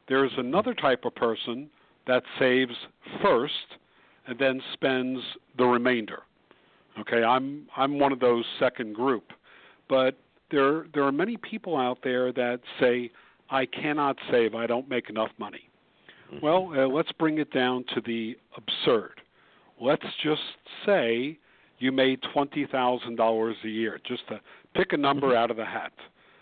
[0.08, 1.70] There's another type of person
[2.08, 2.76] that saves
[3.22, 3.54] first
[4.28, 5.20] and then spends
[5.58, 6.24] the remainder.
[7.00, 9.32] Okay, I'm I'm one of those second group.
[9.88, 10.18] But
[10.52, 13.12] there there are many people out there that say
[13.50, 15.70] I cannot save, I don't make enough money.
[16.32, 16.46] Mm-hmm.
[16.46, 19.22] Well, uh, let's bring it down to the absurd.
[19.80, 20.42] Let's just
[20.86, 21.38] say
[21.80, 24.40] you made twenty thousand dollars a year, just to
[24.76, 25.38] pick a number mm-hmm.
[25.38, 25.92] out of the hat.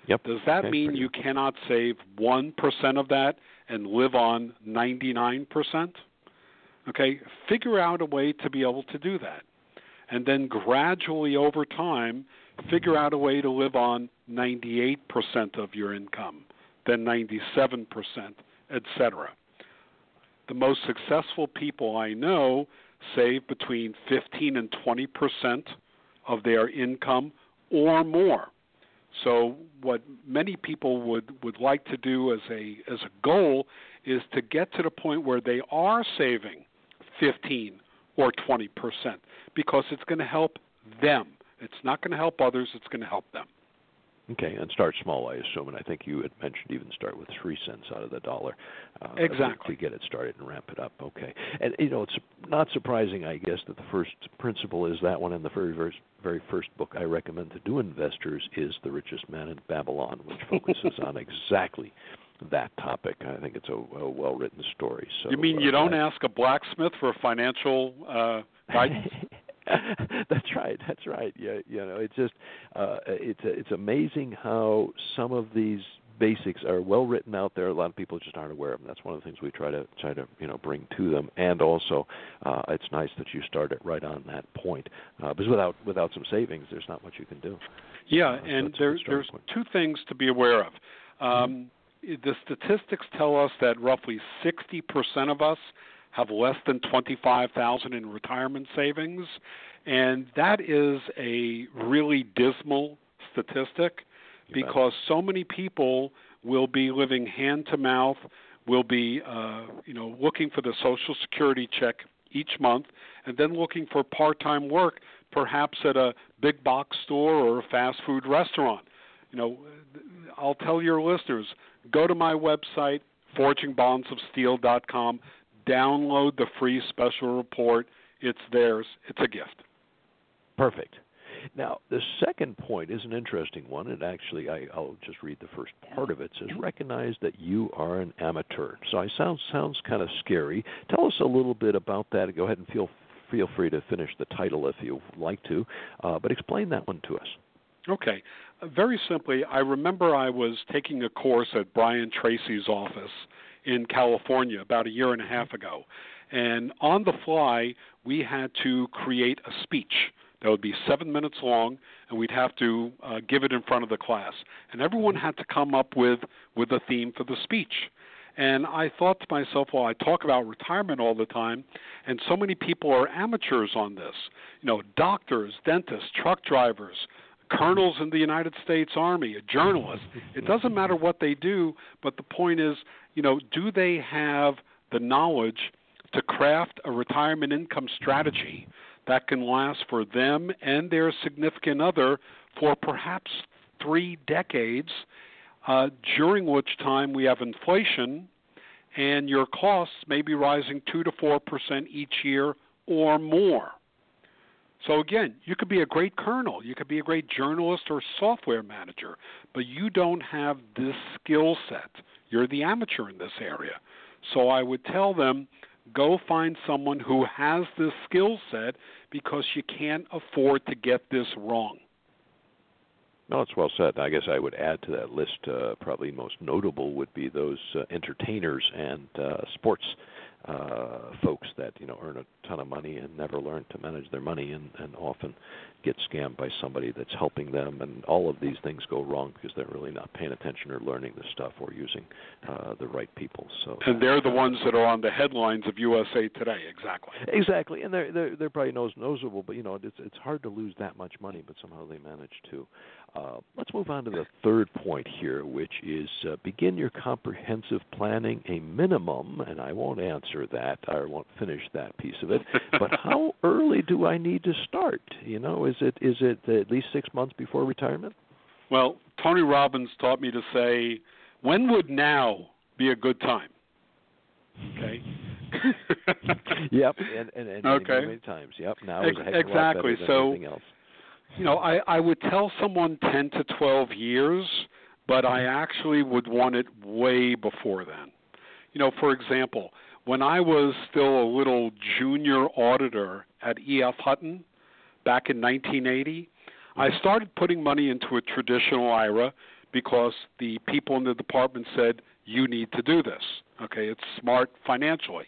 [0.07, 0.23] Yep.
[0.23, 3.37] Does that okay, mean you cannot save one percent of that
[3.69, 5.95] and live on ninety nine percent?
[6.87, 9.43] Okay, figure out a way to be able to do that.
[10.09, 12.25] And then gradually over time,
[12.69, 14.97] figure out a way to live on 98%
[15.57, 16.43] of your income,
[16.85, 17.85] then 97%,
[18.71, 19.29] etc.
[20.47, 22.67] The most successful people I know
[23.15, 25.63] save between 15 and 20%
[26.27, 27.31] of their income
[27.71, 28.47] or more.
[29.23, 33.67] So what many people would would like to do as a as a goal
[34.05, 36.65] is to get to the point where they are saving
[37.19, 37.79] 15
[38.17, 39.21] or 20 percent
[39.55, 40.57] because it's going to help
[41.01, 41.27] them.
[41.61, 42.67] It's not going to help others.
[42.73, 43.45] It's going to help them.
[44.31, 47.27] Okay, and start small, I assume, and I think you had mentioned even start with
[47.41, 48.55] three cents out of the dollar.
[49.01, 49.75] Uh, exactly.
[49.75, 50.91] To get it started and ramp it up.
[51.01, 52.15] Okay, and you know it's
[52.47, 55.95] not surprising, I guess, that the first principle is that one, and the very very
[56.21, 60.37] very first book I recommend to do investors is The Richest Man in Babylon, which
[60.47, 61.91] focuses on exactly
[62.51, 63.15] that topic.
[63.21, 65.07] I think it's a, a well written story.
[65.23, 68.41] So you mean you uh, don't I, ask a blacksmith for a financial uh,
[68.71, 69.07] guidance?
[70.29, 70.79] that's right.
[70.87, 71.33] That's right.
[71.37, 72.33] Yeah, you know, it's just
[72.75, 75.81] uh, it's it's amazing how some of these
[76.19, 77.67] basics are well written out there.
[77.67, 78.87] A lot of people just aren't aware of them.
[78.87, 81.29] That's one of the things we try to try to you know bring to them.
[81.37, 82.07] And also,
[82.45, 84.87] uh, it's nice that you start it right on that point
[85.23, 87.57] uh, because without without some savings, there's not much you can do.
[88.07, 89.43] Yeah, uh, and there, there's point.
[89.53, 90.73] two things to be aware of.
[91.21, 91.69] Um,
[92.05, 92.13] mm-hmm.
[92.23, 95.57] The statistics tell us that roughly 60% of us
[96.11, 99.25] have less than 25,000 in retirement savings,
[99.85, 102.97] and that is a really dismal
[103.31, 103.99] statistic
[104.53, 106.11] because so many people
[106.43, 108.17] will be living hand to mouth,
[108.67, 111.97] will be uh, you know looking for the social security check
[112.31, 112.85] each month,
[113.25, 114.99] and then looking for part-time work,
[115.31, 118.85] perhaps at a big box store or a fast food restaurant.
[119.31, 119.57] You know,
[120.37, 121.45] I'll tell your listeners,
[121.91, 123.01] go to my website
[123.37, 125.19] forgingbondsofsteel.com
[125.69, 127.87] download the free special report.
[128.21, 128.85] It's theirs.
[129.07, 129.63] It's a gift.
[130.57, 130.95] Perfect.
[131.55, 133.87] Now, the second point is an interesting one.
[133.87, 136.25] and actually, I, will just read the first part of it.
[136.25, 138.75] It says, recognize that you are an amateur.
[138.91, 140.65] So I sound sounds kind of scary.
[140.89, 142.35] Tell us a little bit about that.
[142.35, 142.89] Go ahead and feel
[143.31, 145.65] feel free to finish the title if you like to,
[146.03, 147.27] uh, but explain that one to us.
[147.87, 148.23] Okay.
[148.61, 153.11] Uh, very simply, I remember I was taking a course at Brian Tracy's office
[153.69, 155.83] in California about a year and a half ago.
[156.31, 159.93] And on the fly, we had to create a speech
[160.41, 161.77] that would be seven minutes long,
[162.09, 164.33] and we'd have to uh, give it in front of the class.
[164.71, 166.19] And everyone had to come up with
[166.55, 167.73] with a theme for the speech.
[168.37, 171.63] And I thought to myself, well, I talk about retirement all the time,
[172.07, 174.15] and so many people are amateurs on this.
[174.61, 176.95] You know, doctors, dentists, truck drivers,
[177.51, 180.03] colonels in the United States Army, a journalist.
[180.35, 182.75] It doesn't matter what they do, but the point is,
[183.15, 184.55] you know, do they have
[184.91, 185.59] the knowledge
[186.13, 188.67] to craft a retirement income strategy
[189.07, 192.19] that can last for them and their significant other
[192.59, 193.31] for perhaps
[193.81, 194.89] three decades,
[195.67, 198.27] uh, during which time we have inflation
[198.97, 201.39] and your costs may be rising 2 to 4%
[201.89, 202.55] each year
[202.87, 203.71] or more.
[204.87, 208.01] So again, you could be a great colonel, you could be a great journalist or
[208.19, 209.17] software manager,
[209.53, 211.89] but you don't have this skill set.
[212.29, 213.79] You're the amateur in this area.
[214.33, 215.47] So I would tell them
[215.93, 218.75] go find someone who has this skill set
[219.11, 221.77] because you can't afford to get this wrong.
[223.29, 223.99] No, it's well said.
[223.99, 225.47] I guess I would add to that list.
[225.47, 229.83] Uh, probably most notable would be those uh, entertainers and uh, sports
[230.45, 234.09] uh, folks that you know earn a ton of money and never learn to manage
[234.11, 235.33] their money, and, and often
[235.83, 237.81] get scammed by somebody that's helping them.
[237.81, 241.13] And all of these things go wrong because they're really not paying attention or learning
[241.15, 242.05] the stuff or using
[242.47, 243.47] uh, the right people.
[243.65, 246.59] So and they're the ones that are on the headlines of USA Today.
[246.69, 247.13] Exactly.
[247.27, 250.49] Exactly, and they're they're, they're probably nose noticeable, but you know it's it's hard to
[250.49, 252.65] lose that much money, but somehow they manage to.
[253.15, 257.81] Uh, let's move on to the third point here, which is uh, begin your comprehensive
[257.91, 262.41] planning a minimum, and I won't answer that, I won't finish that piece of it.
[262.71, 265.01] but how early do I need to start?
[265.23, 268.15] You know, is it is it at least six months before retirement?
[268.69, 270.99] Well, Tony Robbins taught me to say,
[271.41, 273.49] when would now be a good time?
[274.77, 275.03] Okay.
[276.71, 277.93] yep, and, and, and okay.
[277.93, 278.53] many, many times.
[278.59, 279.51] Yep, now is a heck exactly.
[279.51, 280.61] A lot better than so, anything else
[281.37, 284.45] you know, I, I would tell someone 10 to 12 years,
[285.07, 288.11] but I actually would want it way before then.
[288.73, 289.71] You know, for example,
[290.05, 294.43] when I was still a little junior auditor at EF Hutton
[295.05, 296.29] back in 1980,
[296.75, 296.97] I mm-hmm.
[296.99, 299.33] started putting money into a traditional IRA
[299.71, 303.21] because the people in the department said, you need to do this.
[303.61, 305.25] Okay, it's smart financially.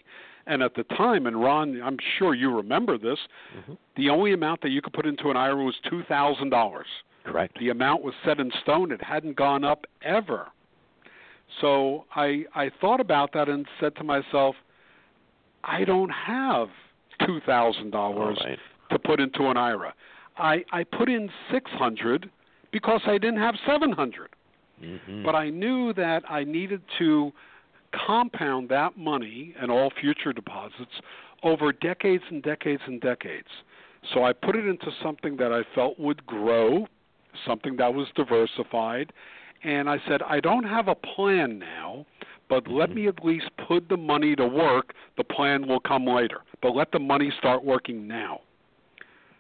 [0.52, 3.18] And at the time, and Ron, I'm sure you remember this,
[3.58, 3.74] mm-hmm.
[3.96, 6.88] the only amount that you could put into an IRA was two thousand dollars.
[7.24, 7.58] Correct.
[7.58, 10.50] The amount was set in stone; it hadn't gone up ever.
[11.62, 14.56] So I I thought about that and said to myself,
[15.64, 16.68] I don't have
[17.26, 18.38] two thousand dollars
[18.90, 19.94] to put into an IRA.
[20.38, 22.30] I I put in six hundred
[22.74, 24.30] because I didn't have 700.
[24.84, 25.24] Mm-hmm.
[25.24, 27.32] But I knew that I needed to
[27.94, 30.92] compound that money and all future deposits
[31.44, 33.48] over decades and decades and decades.
[34.14, 36.88] So I put it into something that I felt would grow,
[37.46, 39.14] something that was diversified,
[39.64, 42.06] and I said, I don't have a plan now,
[42.50, 42.96] but let Mm-hmm.
[42.96, 44.94] me at least put the money to work.
[45.18, 48.42] The plan will come later, but let the money start working now.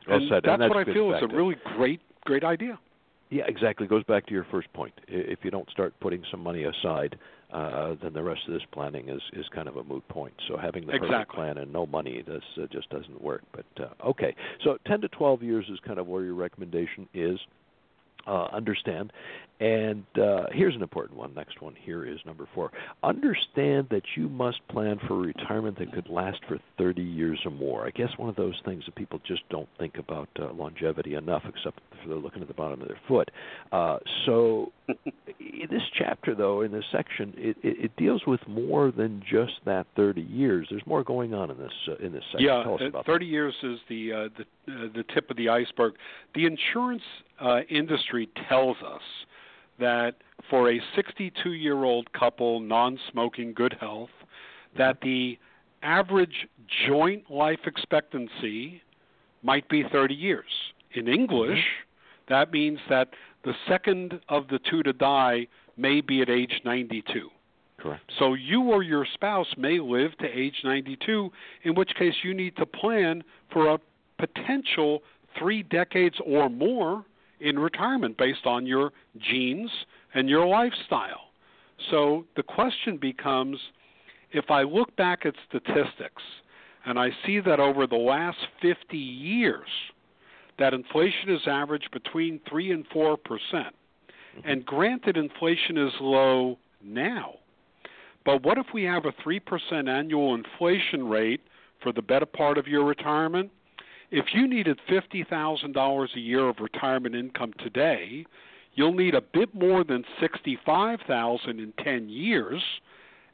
[0.08, 2.80] Well and said, that's, and that's what I feel is a really great, great idea.
[3.32, 3.88] Yeah, exactly.
[3.88, 4.94] Goes back to your first point.
[5.08, 7.18] If you don't start putting some money aside,
[7.52, 10.34] uh, then the rest of this planning is is kind of a moot point.
[10.50, 13.42] So having the perfect plan and no money, this uh, just doesn't work.
[13.54, 17.40] But uh, okay, so 10 to 12 years is kind of where your recommendation is.
[18.28, 19.12] Uh, understand.
[19.60, 21.34] And uh, here's an important one.
[21.34, 22.72] Next one here is number four.
[23.02, 27.86] Understand that you must plan for retirement that could last for 30 years or more.
[27.86, 31.44] I guess one of those things that people just don't think about uh, longevity enough,
[31.48, 33.30] except they're looking at the bottom of their foot.
[33.72, 38.92] Uh, so, in this chapter, though, in this section, it, it, it deals with more
[38.92, 40.68] than just that 30 years.
[40.70, 42.48] There's more going on in this uh, in this section.
[42.48, 45.38] Yeah, Tell us uh, about 30 years is the uh, the uh, the tip of
[45.38, 45.94] the iceberg.
[46.36, 47.04] The insurance
[47.40, 49.02] uh, industry tells us
[49.80, 50.16] that
[50.50, 54.10] for a 62-year-old couple, non-smoking, good health,
[54.78, 55.38] that the
[55.82, 56.48] average
[56.88, 58.82] joint life expectancy
[59.44, 60.46] might be 30 years.
[60.94, 61.60] In English,
[62.30, 63.10] that means that
[63.44, 67.30] the second of the two to die may be at age 92.
[67.80, 68.04] Correct.
[68.20, 71.32] So you or your spouse may live to age 92,
[71.64, 73.80] in which case you need to plan for a
[74.20, 75.02] potential
[75.40, 77.06] three decades or more
[77.40, 79.72] in retirement based on your genes
[80.14, 81.32] and your lifestyle.
[81.90, 83.58] So the question becomes
[84.32, 86.22] if I look back at statistics
[86.86, 89.68] and I see that over the last 50 years,
[90.62, 93.76] that inflation is averaged between 3 and 4 percent.
[94.38, 94.50] Mm-hmm.
[94.50, 97.36] And granted, inflation is low now.
[98.26, 101.42] But what if we have a 3% annual inflation rate
[101.82, 103.50] for the better part of your retirement?
[104.12, 108.26] If you needed $50,000 a year of retirement income today,
[108.76, 112.62] you'll need a bit more than 65,000 in 10 years,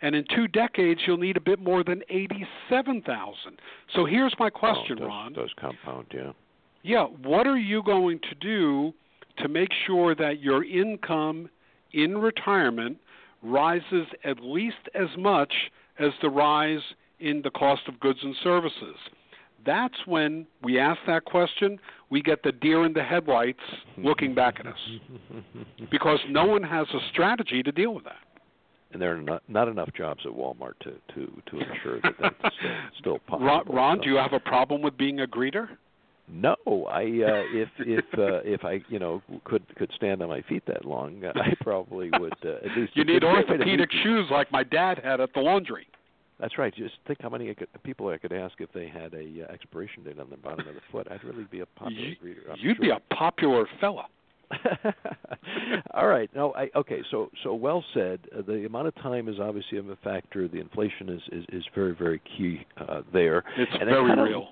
[0.02, 3.60] and in 2 decades you'll need a bit more than 87,000.
[3.96, 5.34] So here's my oh, question, oh, does, Ron.
[5.34, 6.32] Does compound, yeah.
[6.88, 8.94] Yeah, what are you going to do
[9.40, 11.50] to make sure that your income
[11.92, 12.98] in retirement
[13.44, 15.54] rises at least as much
[16.00, 16.80] as the rise
[17.20, 18.96] in the cost of goods and services?
[19.66, 21.78] That's when we ask that question,
[22.10, 23.60] we get the deer in the headlights
[23.98, 24.80] looking back at us
[25.92, 28.22] because no one has a strategy to deal with that.
[28.94, 32.36] and there are not not enough jobs at Walmart to to to ensure that that's
[32.60, 33.46] still, still possible.
[33.48, 35.68] Ron, Ron So- do you have a problem with being a greeter?
[36.30, 36.56] No,
[36.90, 40.64] I uh, if if uh, if I you know could could stand on my feet
[40.68, 42.96] that long, uh, I probably would uh, at least.
[42.98, 45.88] You need great way to orthopedic shoes like my dad had at the laundry.
[46.40, 46.76] That's right.
[46.76, 49.54] Just think how many I could, people I could ask if they had a uh,
[49.54, 51.08] expiration date on the bottom of the foot.
[51.10, 52.52] I'd really be a popular You- greeter.
[52.52, 54.06] I'm You'd be a popular fella.
[55.94, 56.30] All right.
[56.36, 57.02] No, I okay.
[57.10, 58.20] So so well said.
[58.38, 60.48] Uh, the amount of time is obviously a factor.
[60.48, 63.44] The inflation is is, is very very key uh, there.
[63.58, 64.50] It's And very kind of- real.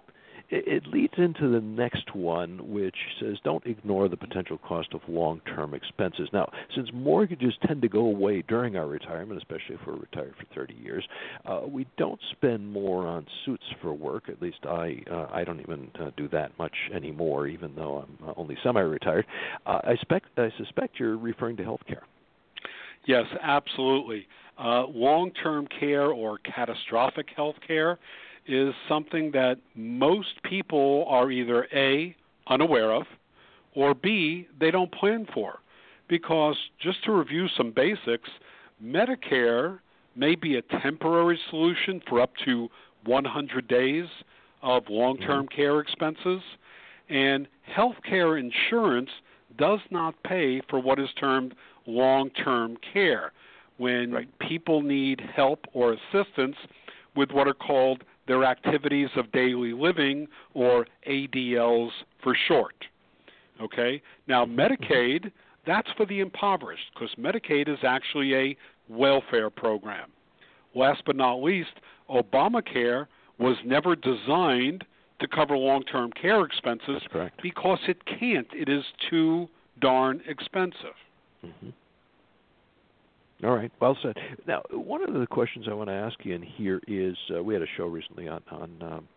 [0.50, 5.74] It, leads into the next one, which says don't ignore the potential cost of long-term
[5.74, 6.30] expenses.
[6.32, 10.46] Now, since mortgages tend to go away during our retirement, especially if we're retired for
[10.54, 11.08] 30 years,
[11.46, 14.30] uh, we don't spend more on suits for work.
[14.30, 18.28] At least I uh, I don't even uh, do that much anymore, even though I'm
[18.30, 19.26] uh, only semi-retired.
[19.66, 22.04] Uh, I suspect I suspect you're referring to health care.
[23.08, 24.28] Yes, absolutely.
[24.58, 28.00] Uh, Long term care or catastrophic health care
[28.48, 32.16] is something that most people are either A,
[32.48, 33.04] unaware of,
[33.74, 35.60] or B, they don't plan for.
[36.08, 38.30] Because, just to review some basics,
[38.84, 39.80] Medicare
[40.16, 42.70] may be a temporary solution for up to
[43.06, 44.06] 100 days
[44.62, 45.56] of long term mm-hmm.
[45.56, 46.42] care expenses,
[47.10, 49.10] and health care insurance
[49.58, 51.56] does not pay for what is termed
[51.86, 53.32] long term care
[53.78, 54.40] when Right.
[54.40, 56.56] people need help or assistance
[57.16, 61.92] with what are called their activities of daily living or ADLs
[62.24, 62.76] for short.
[63.62, 64.02] Okay?
[64.28, 65.32] Now, Medicaid,
[65.66, 68.58] that's for the impoverished because Medicaid is actually a
[68.90, 70.12] welfare program.
[70.74, 71.70] Last but not least,
[72.10, 73.08] Obamacare
[73.40, 74.84] was never designed
[75.20, 77.02] to cover long term care expenses
[77.42, 78.48] because it can't.
[78.54, 79.48] It is too
[79.80, 80.96] darn expensive.
[81.42, 81.70] hmm
[83.46, 84.16] All right, well said.
[84.48, 87.54] Now, one of the questions I want to ask you in here is uh, we
[87.54, 89.08] had a show recently on on um,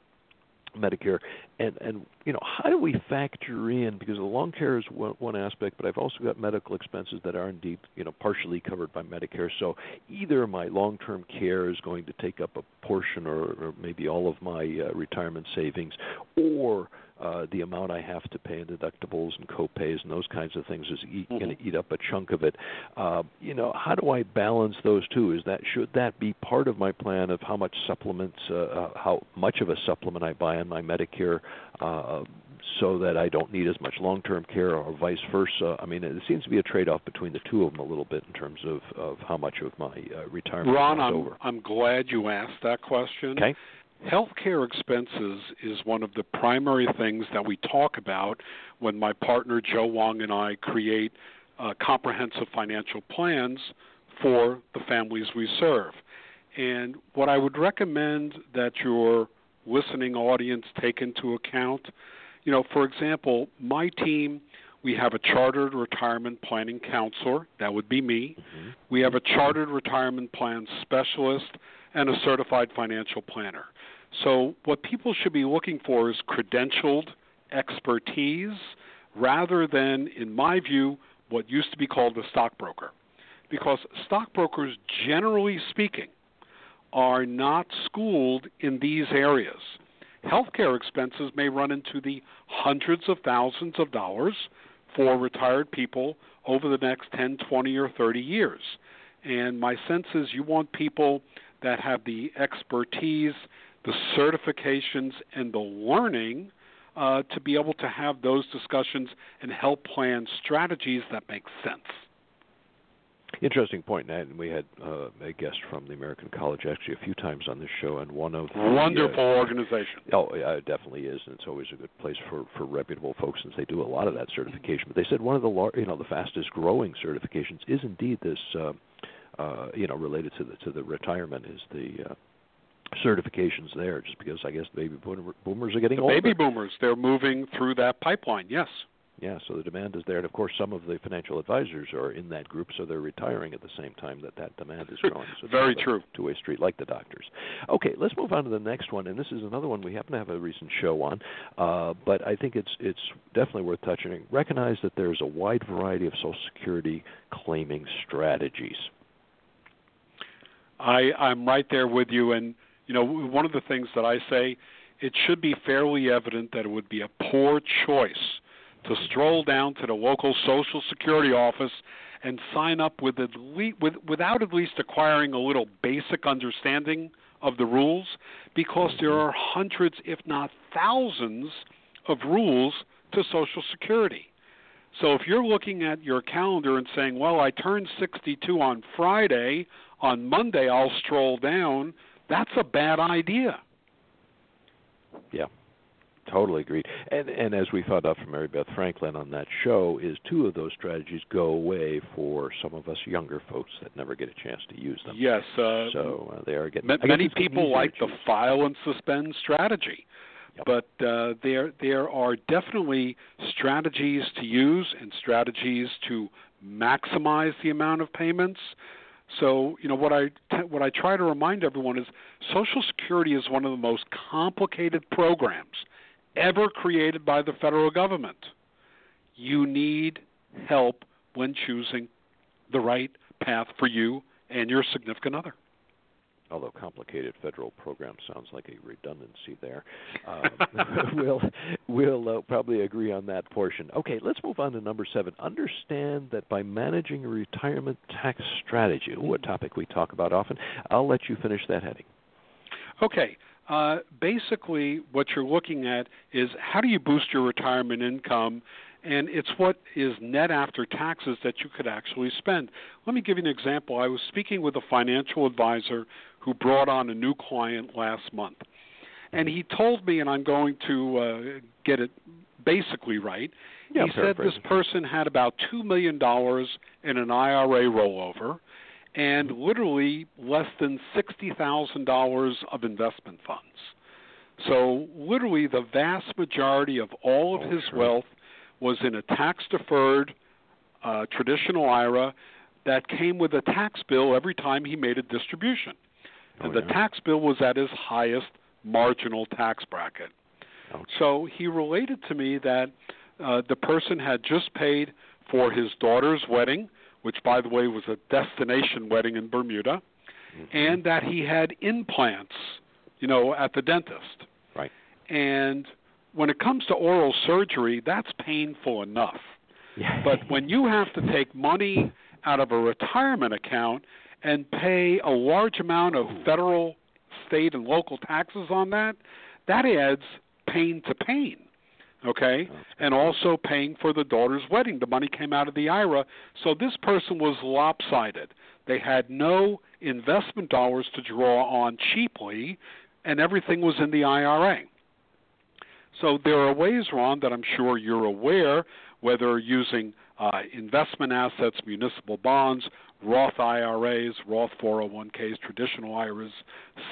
[0.77, 1.19] Medicare,
[1.59, 5.15] and and you know how do we factor in because the long care is one,
[5.19, 8.93] one aspect, but I've also got medical expenses that are indeed you know partially covered
[8.93, 9.49] by Medicare.
[9.59, 9.77] So
[10.11, 14.29] either my long-term care is going to take up a portion or, or maybe all
[14.29, 15.95] of my uh, retirement savings,
[16.37, 16.89] or
[17.21, 20.67] uh, the amount I have to pay in deductibles and copays and those kinds of
[20.67, 21.39] things is eat, mm-hmm.
[21.39, 22.57] going to eat up a chunk of it.
[22.97, 25.33] Uh, you know, how do I balance those two?
[25.33, 28.91] Is that should that be part of my plan of how much supplements, uh, uh,
[28.97, 31.41] how much of a supplement I buy on my Medicare?
[31.81, 32.25] Uh,
[32.81, 35.77] so that I don't need as much long-term care, or vice versa.
[35.79, 38.05] I mean, it seems to be a trade-off between the two of them a little
[38.05, 41.37] bit in terms of, of how much of my uh, retirement Ron, is I'm, over.
[41.41, 43.31] I'm glad you asked that question.
[43.31, 43.55] Okay.
[44.07, 48.41] Healthcare expenses is one of the primary things that we talk about
[48.79, 51.13] when my partner Joe Wong and I create
[51.59, 53.59] uh, comprehensive financial plans
[54.23, 55.93] for the families we serve.
[56.57, 59.29] And what I would recommend that your
[59.67, 61.87] listening audience take into account,
[62.45, 64.41] you know, for example, my team,
[64.83, 68.37] we have a chartered retirement planning counselor, that would be me.
[68.39, 68.69] Mm-hmm.
[68.91, 71.59] We have a chartered retirement plan specialist
[71.95, 73.67] and a certified financial planner.
[74.25, 77.09] So, what people should be looking for is credentialed
[77.53, 78.57] expertise
[79.15, 80.97] rather than, in my view,
[81.31, 82.93] what used to be called a stockbroker.
[83.51, 86.09] Because stockbrokers, generally speaking,
[86.93, 89.61] are not schooled in these areas.
[90.25, 94.35] Healthcare expenses may run into the hundreds of thousands of dollars
[94.97, 98.61] for retired people over the next 10, 20, or 30 years.
[99.25, 101.23] And my sense is you want people
[101.63, 103.35] that have the expertise
[103.89, 106.51] the certifications, and the learning
[106.97, 109.09] uh, to be able to have those discussions
[109.41, 111.81] and help plan strategies that make sense.
[113.41, 114.23] Interesting point, Nat.
[114.23, 117.59] And we had uh, a guest from the American College actually a few times on
[117.59, 120.01] this show, and one of the, wonderful uh, organization.
[120.13, 123.41] Oh, yeah, it definitely is, and it's always a good place for for reputable folks
[123.43, 124.85] since they do a lot of that certification.
[124.89, 128.19] But they said one of the lar- you know the fastest growing certifications is indeed
[128.23, 128.39] this.
[128.59, 128.73] Uh,
[129.39, 132.15] uh, you know, related to the to the retirement is the uh,
[133.05, 136.21] certifications there just because I guess baby boomers are getting the older.
[136.21, 138.47] Baby boomers, they're moving through that pipeline.
[138.49, 138.69] Yes.
[139.21, 142.13] Yeah, so the demand is there, and of course, some of the financial advisors are
[142.13, 145.27] in that group, so they're retiring at the same time that that demand is growing.
[145.41, 146.03] So Very true.
[146.15, 147.25] Two-way street, like the doctors.
[147.69, 150.13] Okay, let's move on to the next one, and this is another one we happen
[150.13, 151.21] to have a recent show on,
[151.59, 153.01] uh, but I think it's it's
[153.35, 154.23] definitely worth touching.
[154.31, 158.77] Recognize that there's a wide variety of Social Security claiming strategies.
[160.79, 162.55] I I'm right there with you, and
[162.89, 164.57] you know, one of the things that I say,
[165.01, 168.13] it should be fairly evident that it would be a poor choice
[168.85, 171.71] to stroll down to the local Social Security office
[172.25, 177.11] and sign up with at least, with, without at least acquiring a little basic understanding
[177.43, 178.07] of the rules,
[178.57, 179.29] because there mm-hmm.
[179.29, 181.51] are hundreds, if not thousands,
[182.09, 182.75] of rules
[183.13, 184.27] to Social Security.
[185.01, 189.67] So if you're looking at your calendar and saying, "Well, I turned 62 on Friday,
[190.01, 191.95] on Monday I'll stroll down,"
[192.29, 193.61] That's a bad idea.
[195.33, 195.47] Yeah.
[196.31, 196.85] Totally agreed.
[197.11, 200.47] And and as we found out from Mary Beth Franklin on that show, is two
[200.47, 204.35] of those strategies go away for some of us younger folks that never get a
[204.47, 205.17] chance to use them.
[205.19, 205.43] Yes.
[205.55, 206.91] Uh, so uh, they are getting.
[207.03, 210.07] Many people like the file and suspend strategy.
[210.57, 210.67] Yep.
[210.67, 213.17] But uh, there there are definitely
[213.57, 216.29] strategies to use and strategies to
[216.65, 218.61] maximize the amount of payments.
[219.41, 220.31] So, you know, what I
[220.63, 222.07] what I try to remind everyone is
[222.53, 225.85] Social Security is one of the most complicated programs
[226.37, 228.39] ever created by the federal government.
[229.37, 230.21] You need
[230.67, 231.05] help
[231.35, 232.09] when choosing
[232.73, 233.11] the right
[233.41, 235.55] path for you and your significant other
[236.51, 239.85] although complicated federal program sounds like a redundancy there.
[240.27, 241.41] Um, we'll
[241.89, 243.91] we'll uh, probably agree on that portion.
[243.97, 245.33] Okay, let's move on to number seven.
[245.39, 250.59] Understand that by managing a retirement tax strategy, ooh, a topic we talk about often,
[250.91, 252.05] I'll let you finish that heading.
[253.03, 253.39] Okay.
[253.69, 258.63] Uh, basically, what you're looking at is how do you boost your retirement income
[259.05, 262.71] and it's what is net after taxes that you could actually spend.
[263.07, 263.99] Let me give you an example.
[263.99, 266.07] I was speaking with a financial advisor
[266.49, 268.57] who brought on a new client last month.
[269.35, 271.41] And he told me, and I'm going to uh,
[271.85, 272.11] get it
[272.65, 273.51] basically right.
[273.95, 276.15] Yeah, he said this person had about $2 million
[277.05, 278.61] in an IRA rollover
[279.15, 283.63] and literally less than $60,000 of investment funds.
[284.67, 287.99] So, literally, the vast majority of all of oh, his sure.
[287.99, 288.25] wealth
[288.81, 290.33] was in a tax deferred
[291.05, 292.35] uh, traditional IRA
[292.87, 295.93] that came with a tax bill every time he made a distribution.
[296.61, 296.93] Oh, and the yeah.
[296.93, 298.47] tax bill was at his highest
[298.85, 300.31] marginal tax bracket.
[301.19, 302.91] So he related to me that
[303.45, 305.13] uh, the person had just paid
[305.51, 306.89] for his daughter's wedding,
[307.23, 310.01] which, by the way, was a destination wedding in Bermuda,
[310.57, 310.77] Mm-hmm.
[310.77, 312.55] and that he had implants,
[313.21, 314.47] you know, at the dentist.
[314.75, 314.91] Right.
[315.29, 315.87] And
[316.35, 319.39] when it comes to oral surgery, that's painful enough.
[319.99, 320.23] Yeah.
[320.25, 322.11] But when you have to take money
[322.47, 324.05] out of a retirement account
[324.43, 326.45] and pay a large amount of hmm.
[326.45, 326.97] federal,
[327.47, 329.17] state, and local taxes on that,
[329.67, 330.23] that adds
[330.69, 331.57] pain to pain.
[332.27, 332.69] Okay?
[332.99, 334.99] And also paying for the daughter's wedding.
[334.99, 336.25] The money came out of the IRA.
[336.65, 338.55] So this person was lopsided.
[338.87, 342.79] They had no investment dollars to draw on cheaply,
[343.25, 344.81] and everything was in the IRA.
[346.21, 348.85] So there are ways, Ron, that I'm sure you're aware,
[349.21, 352.85] whether using uh, investment assets, municipal bonds,
[353.23, 356.53] Roth IRAs, Roth 401ks, traditional IRAs,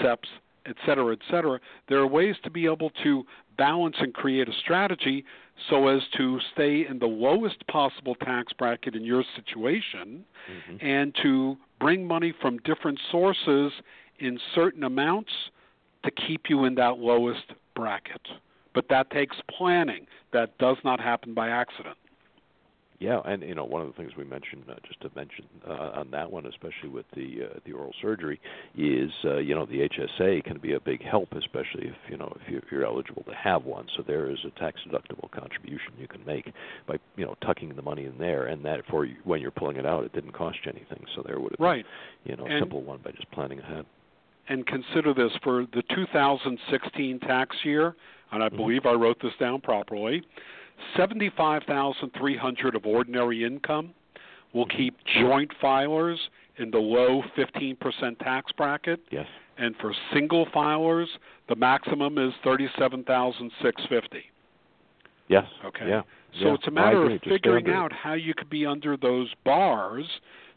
[0.00, 0.28] SEPs,
[0.66, 1.58] et cetera, et cetera.
[1.88, 3.24] There are ways to be able to
[3.56, 5.24] balance and create a strategy
[5.70, 10.86] so as to stay in the lowest possible tax bracket in your situation Mm-hmm.
[10.86, 13.72] and to bring money from different sources
[14.20, 15.32] in certain amounts
[16.04, 18.20] to keep you in that lowest bracket.
[18.72, 20.06] But that takes planning.
[20.32, 21.96] That does not happen by accident.
[22.98, 25.90] Yeah, and you know one of the things we mentioned, uh, just to mention uh,
[26.00, 28.40] on that one, especially with the uh, the oral surgery,
[28.76, 32.34] is uh, you know the HSA can be a big help, especially if you know
[32.40, 33.86] if you- if you're eligible to have one.
[33.96, 36.50] So there is a tax deductible contribution you can make
[36.86, 39.76] by you know tucking the money in there, and that for you, when you're pulling
[39.76, 41.04] it out, it didn't cost you anything.
[41.14, 41.84] So there would have Right.
[42.24, 43.84] been you know And- simple one by just planning ahead.
[44.48, 47.94] And consider this for the 2016 tax year,
[48.32, 50.22] and I believe I wrote this down properly.
[50.96, 53.94] 75,300 of ordinary income
[54.52, 56.16] will keep joint filers
[56.58, 59.00] in the low 15% tax bracket.
[59.10, 59.26] Yes.
[59.58, 61.06] and for single filers,
[61.48, 64.24] the maximum is thirty-seven thousand six fifty.
[65.28, 65.44] Yes.
[65.64, 65.88] Okay.
[65.88, 66.02] Yeah.
[66.40, 66.54] So yeah.
[66.54, 70.06] it's a matter of figuring out how you could be under those bars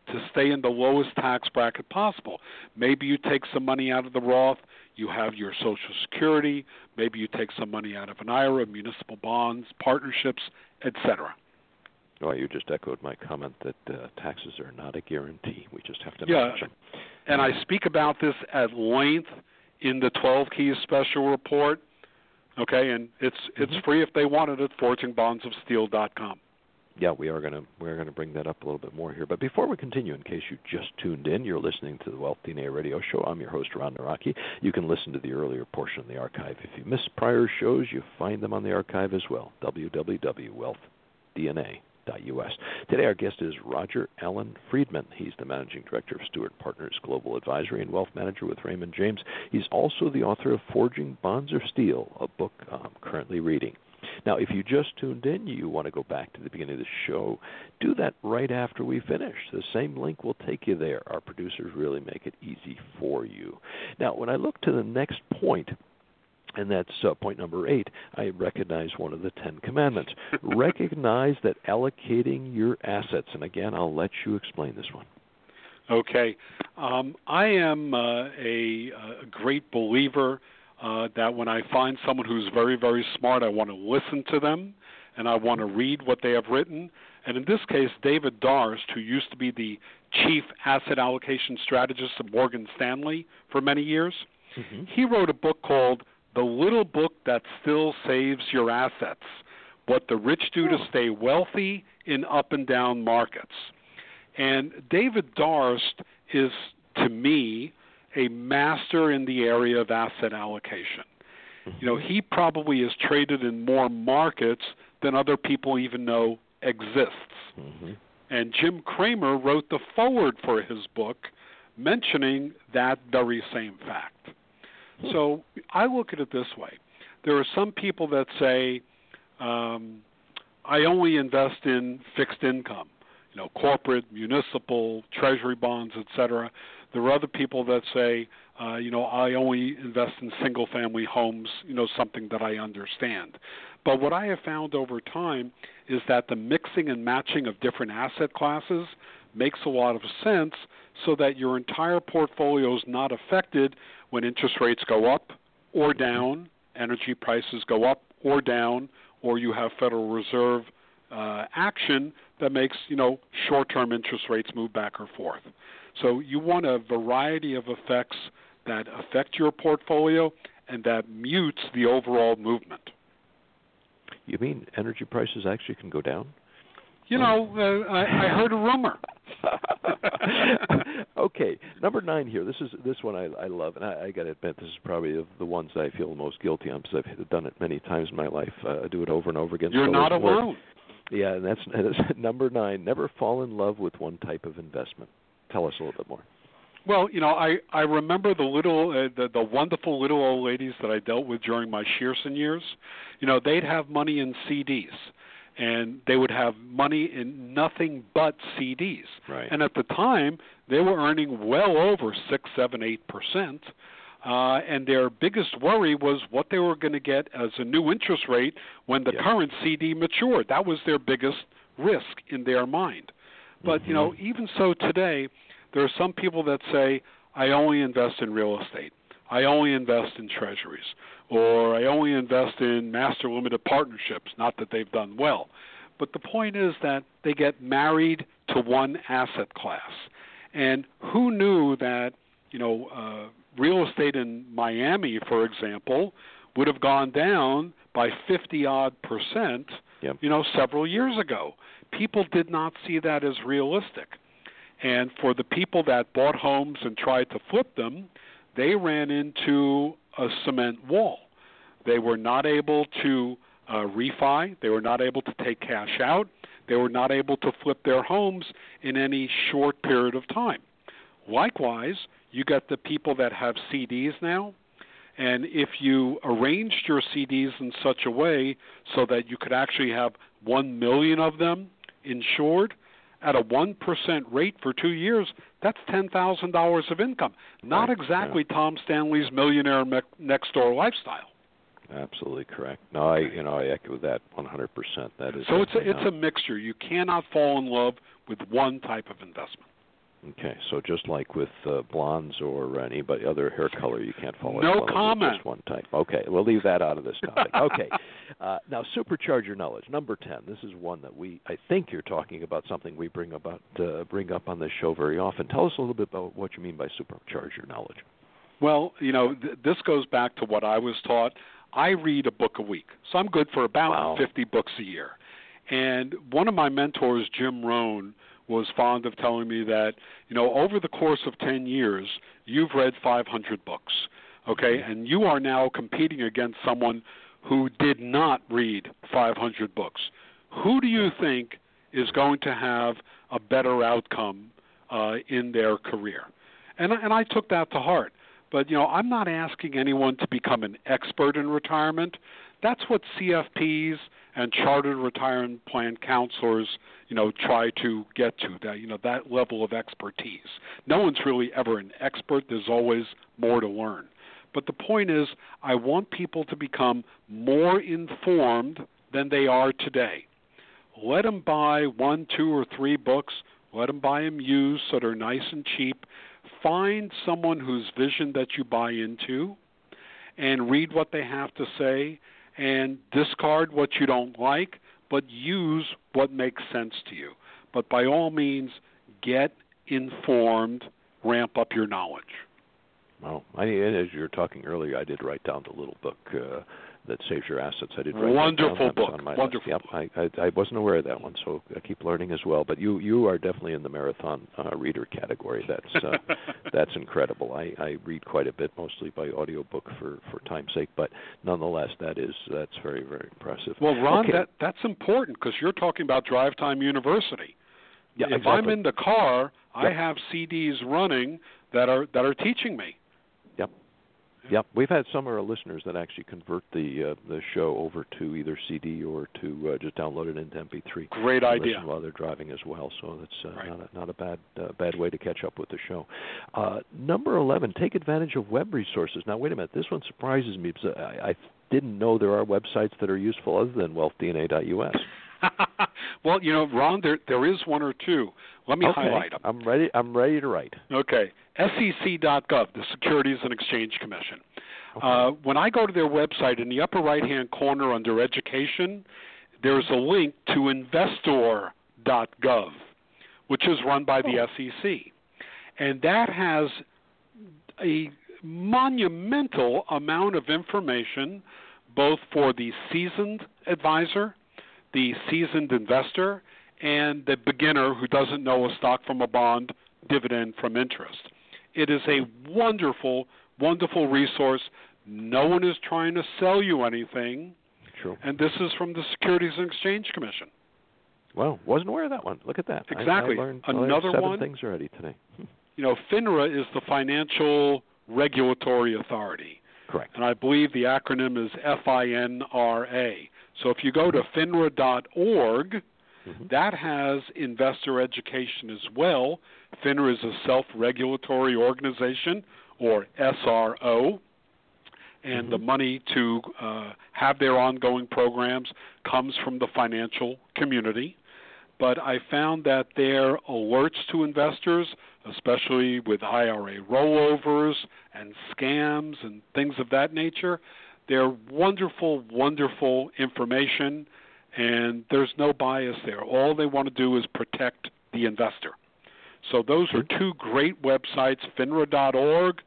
[0.08, 2.42] to stay in the lowest tax bracket possible.
[2.76, 4.58] Maybe you take some money out of the Roth,
[5.00, 6.66] you have your Social Security,
[6.98, 10.42] maybe you take some money out of an IRA, municipal bonds, partnerships,
[10.86, 11.34] etc.
[12.22, 15.68] Well, you just echoed my comment that uh, taxes are not a guarantee.
[15.72, 16.48] We just have to Yeah.
[16.48, 16.72] manage them.
[17.28, 19.30] And I speak about this at length
[19.82, 21.82] in the 12 Keys special report.
[22.58, 23.86] Okay, and it's it's Mm-hmm.
[23.86, 26.40] free if they want it at forgingbondsofsteel.com.
[27.00, 29.26] Yeah, we are gonna we're gonna bring that up a little bit more here.
[29.26, 32.40] But before we continue, in case you just tuned in, you're listening to the Wealth
[32.46, 33.22] DNA Radio Show.
[33.22, 34.36] I'm your host Ron Nawrocki.
[34.62, 36.58] You can listen to the earlier portion of the archive.
[36.62, 39.54] If you missed prior shows, you find them on the archive as well.
[39.64, 42.52] www.wealthdna.us.
[42.90, 45.06] Today our guest is Rodger Alan Friedman.
[45.16, 49.22] He's the managing director of Steward Partners Global Advisory and Wealth Manager with Raymond James.
[49.54, 53.78] He's also the author of Forging Bonds of Steel, a book I'm currently reading.
[54.26, 56.80] Now, if you just tuned in, you want to go back to the beginning of
[56.80, 57.40] the show,
[57.80, 59.36] do that right after we finish.
[59.52, 61.02] The same link will take you there.
[61.08, 63.58] Our producers really make it easy for you.
[64.00, 65.70] Now, when I look to the next point,
[66.56, 67.88] and that's uh, point number eight.
[68.16, 70.12] I recognize one of the Ten Commandments.
[70.42, 75.06] recognize that allocating your assets, and again, I'll let you explain this one.
[75.92, 76.36] Okay,
[76.78, 78.92] um, I am uh, a,
[79.22, 80.40] a great believer
[80.82, 84.40] uh, that when I find someone who's very very smart, I want to listen to
[84.40, 84.74] them
[85.18, 86.90] and I want to read what they have written.
[87.26, 89.78] And in this case, David Darst, who used to be the
[90.24, 94.14] chief asset allocation strategist at Morgan Stanley for many years,
[94.88, 96.04] he wrote a book called
[96.36, 99.22] The Little Book That Still Saves Your Assets
[99.88, 103.52] What the Rich Do to Stay Wealthy in Up and Down Markets.
[104.38, 106.02] And David Darst
[106.34, 106.52] is,
[106.96, 107.74] to me,
[108.16, 111.04] a master in the area of asset allocation.
[111.80, 114.64] You know, he probably is traded in more markets
[115.04, 117.14] than other people even know exists.
[117.60, 117.92] Mm-hmm.
[118.32, 121.28] And Jim Cramer wrote the forward for his book
[121.78, 124.16] mentioning that very same fact.
[125.12, 126.72] So I look at it this way
[127.26, 128.82] there are some people that say,
[129.40, 130.00] um,
[130.66, 132.90] I only invest in fixed income,
[133.34, 136.52] you know, corporate, municipal, treasury bonds, etc.
[136.94, 138.28] There are other people that say,
[138.62, 142.58] uh, you know, I only invest in single family homes, you know, something that I
[142.58, 143.38] understand.
[143.86, 145.52] But what I have found over time
[145.88, 148.88] is that the mixing and matching of different asset classes
[149.34, 150.54] makes a lot of sense
[151.06, 153.76] so that your entire portfolio is not affected
[154.10, 155.32] when interest rates go up
[155.74, 158.90] or down, energy prices go up or down,
[159.22, 160.64] or you have Federal Reserve
[161.12, 165.42] uh, action that makes you know short-term interest rates move back or forth.
[166.02, 168.18] So you want a variety of effects
[168.66, 170.32] that affect your portfolio
[170.68, 172.82] and that mutes the overall movement.
[174.26, 176.28] You mean energy prices actually can go down?
[177.08, 179.00] You know, uh, I, I heard a rumor.
[181.18, 182.46] okay, number nine here.
[182.46, 184.78] This is this one I, I love, and I, I got to admit this is
[184.84, 187.80] probably of the ones I feel the most guilty on because I've done it many
[187.80, 188.54] times in my life.
[188.64, 189.72] Uh, I do it over and over again.
[189.72, 190.56] You're so not alone.
[191.12, 192.84] Yeah, and that's, that's number nine.
[192.84, 195.10] Never fall in love with one type of investment.
[195.52, 196.20] Tell us a little bit more.
[196.86, 200.74] Well, you know, I I remember the little uh, the the wonderful little old ladies
[200.82, 202.64] that I dealt with during my Shearson years.
[203.20, 204.88] You know, they'd have money in CDs
[205.58, 209.04] and they would have money in nothing but CDs.
[209.28, 209.48] Right.
[209.52, 210.38] And at the time,
[210.70, 213.62] they were earning well over six, seven, eight percent.
[214.26, 217.90] Uh, and their biggest worry was what they were going to get as a new
[217.92, 218.54] interest rate
[218.86, 219.24] when the Yeah.
[219.24, 220.48] current CD matured.
[220.50, 221.38] That was their biggest
[221.78, 223.12] risk in their mind.
[223.64, 225.28] But you know, even so today,
[225.74, 227.02] there are some people that say,
[227.36, 228.94] "I only invest in real estate.
[229.30, 230.96] I only invest in treasuries,
[231.30, 235.50] or I only invest in master limited partnerships." Not that they've done well,
[235.98, 239.92] but the point is that they get married to one asset class.
[240.54, 242.14] And who knew that,
[242.52, 246.14] you know, uh, real estate in Miami, for example,
[246.56, 249.68] would have gone down by 50 odd percent,
[250.02, 250.18] Yep.
[250.22, 251.56] you know, several years ago.
[251.92, 254.08] People did not see that as realistic.
[254.82, 258.10] And for the people that bought homes and tried to flip them,
[258.56, 261.20] they ran into a cement wall.
[261.86, 263.38] They were not able to
[263.68, 266.28] uh, refi, they were not able to take cash out,
[266.68, 268.46] they were not able to flip their homes
[268.82, 270.60] in any short period of time.
[271.28, 271.96] Likewise,
[272.32, 274.54] you get the people that have CDs now,
[275.18, 278.56] and if you arranged your CDs in such a way
[278.96, 280.14] so that you could actually have
[280.44, 281.70] 1 million of them
[282.04, 282.74] insured
[283.22, 283.76] at a 1%
[284.32, 285.28] rate for 2 years,
[285.62, 287.34] that's $10,000 of income.
[287.64, 291.30] Not Right, exactly Tom Stanley's millionaire me- next door lifestyle.
[291.94, 292.82] Absolutely correct.
[292.94, 295.12] No, I you know I echo that 100%.
[295.18, 296.58] That is So it's a, it's not- a mixture.
[296.58, 297.96] You cannot fall in love
[298.28, 299.66] with one type of investment.
[300.28, 304.36] Okay, so just like with uh, blondes or any but other hair color, you can't
[304.42, 304.60] follow.
[304.60, 305.34] No comment.
[305.36, 305.86] just one type.
[305.94, 307.54] Okay, we'll leave that out of this topic.
[307.56, 307.90] Okay,
[308.42, 309.86] uh, now supercharge your knowledge.
[309.90, 310.40] Number ten.
[310.46, 314.04] This is one that we I think you're talking about something we bring about uh,
[314.04, 315.48] bring up on this show very often.
[315.48, 317.98] Tell us a little bit about what you mean by supercharge your knowledge.
[318.62, 321.32] Well, you know, th- this goes back to what I was taught.
[321.72, 324.16] I read a book a week, so I'm good for about Wow.
[324.20, 325.12] 50 books a year.
[325.70, 328.14] And one of my mentors, Jim Rohn,
[328.50, 329.94] was fond of telling me that,
[330.28, 332.08] you know, over the course of 10 years,
[332.46, 333.94] you've read 500 books,
[334.48, 334.82] okay?
[334.82, 337.02] And you are now competing against someone
[337.42, 340.02] who did not read 500 books.
[340.64, 341.60] Who do you think
[341.94, 342.96] is going to have
[343.32, 344.52] a better outcome
[344.90, 346.24] uh, in their career?
[346.78, 348.14] And and I took that to heart.
[348.52, 352.18] But you know, I'm not asking anyone to become an expert in retirement.
[352.62, 353.98] That's what CFPs
[354.36, 356.68] and chartered retirement plan counselors,
[357.08, 360.40] you know, try to get to that you know that level of expertise.
[360.88, 362.46] No one's really ever an expert.
[362.50, 363.06] There's always
[363.38, 364.08] more to learn.
[364.54, 365.28] But the point is,
[365.62, 368.80] I want people to become more informed
[369.14, 370.26] than they are today.
[371.02, 373.34] Let them buy one, two, or three books.
[373.74, 376.06] Let them buy them used so they're nice and cheap.
[376.62, 379.56] Find someone whose vision that you buy into
[380.38, 382.20] and read what they have to say
[382.58, 384.80] and discard what you don't like,
[385.10, 387.32] but use what makes sense to you.
[387.74, 388.72] But by all means,
[389.22, 389.54] get
[389.88, 390.84] informed,
[391.24, 392.24] ramp up your knowledge.
[393.22, 396.62] Well, I, as you were talking earlier, I did write down the little book uh,
[397.10, 397.92] that saves your assets.
[397.98, 398.88] I did write Wonderful.
[398.88, 399.10] That book.
[399.12, 399.84] on my Wonderful list.
[399.94, 402.64] Yep, I, I, I wasn't aware of that one, so I keep learning as well.
[402.64, 405.66] But you you are definitely in the marathon uh, reader category.
[405.68, 406.18] That's uh,
[406.74, 407.54] that's incredible.
[407.54, 411.10] I, I read quite a bit, mostly by audiobook for for time's sake, but
[411.44, 413.76] nonetheless, that is that's very very impressive.
[413.82, 414.38] Well, Ron, okay.
[414.38, 417.56] that that's important because you're talking about Drive Time University.
[418.16, 418.52] Yeah, if exactly.
[418.52, 421.40] I'm in the car, I have CDs running
[421.74, 422.99] that are that are teaching me.
[424.52, 424.66] Yep.
[424.76, 428.36] We've had some of our listeners that actually convert the uh, the show over to
[428.36, 431.10] either CD or to uh, just download it into MP3.
[431.10, 431.82] Great idea.
[431.84, 433.70] While they're driving as well, so that's uh, Right.
[433.70, 436.08] not a, not a bad uh, bad way to catch up with the show.
[436.54, 439.24] Uh, number eleven, take advantage of web resources.
[439.28, 441.36] Now, wait a minute, this one surprises me because I, I
[441.72, 444.96] didn't know there are websites that are useful other than wealthdna.us.
[446.24, 448.30] well, you know, Ron, there there is one or two.
[448.68, 449.42] Let me okay, highlight them.
[449.44, 449.90] I'm ready.
[449.94, 450.74] I'm ready to write.
[450.92, 454.40] Okay, SEC.gov, the Securities and Exchange Commission.
[455.02, 459.06] Uh, when I go to their website, in the upper right-hand corner under Education,
[459.64, 462.70] there's a link to Investor.gov,
[463.48, 464.92] which is run by the SEC,
[465.78, 466.70] and that has
[467.82, 468.10] a
[468.44, 471.42] monumental amount of information
[471.96, 474.36] both for the seasoned advisor,
[474.94, 476.42] the seasoned investor,
[476.82, 479.72] and the beginner who doesn't know a stock from a bond,
[480.10, 481.20] dividend from interest.
[481.76, 483.28] It is a wonderful,
[483.60, 484.62] wonderful resource.
[485.06, 487.54] No one is trying to sell you anything.
[488.02, 488.18] True.
[488.24, 490.48] And this is from the Securities and Exchange Commission.
[491.36, 492.40] Well, wasn't aware of that one.
[492.46, 492.86] Look at that.
[492.90, 493.36] Exactly.
[493.38, 495.16] I, I learned Another seven one- things already today.
[495.76, 499.59] You know, FINRA is the Financial Regulatory Authority.
[499.90, 500.16] Correct.
[500.16, 501.52] and I believe the acronym is
[501.86, 503.30] FINRA.
[503.64, 505.82] So if you go to finra.org,
[506.28, 506.48] Mm-hmm.
[506.52, 509.40] that has investor education as well.
[509.84, 512.44] FINRA is a self regulatory organization,
[512.78, 514.20] or SRO,
[515.24, 518.70] and the money to uh, have their ongoing programs
[519.10, 521.16] comes from the financial community.
[521.80, 524.88] But I found that their alerts to investors,
[525.30, 527.76] especially with IRA rollovers
[528.14, 530.60] and scams and things of that nature,
[531.08, 534.08] they're wonderful, wonderful information,
[534.56, 536.22] and there's no bias there.
[536.22, 538.72] All they want to do is protect the investor.
[539.52, 542.62] So those are two great websites, FINRA.org,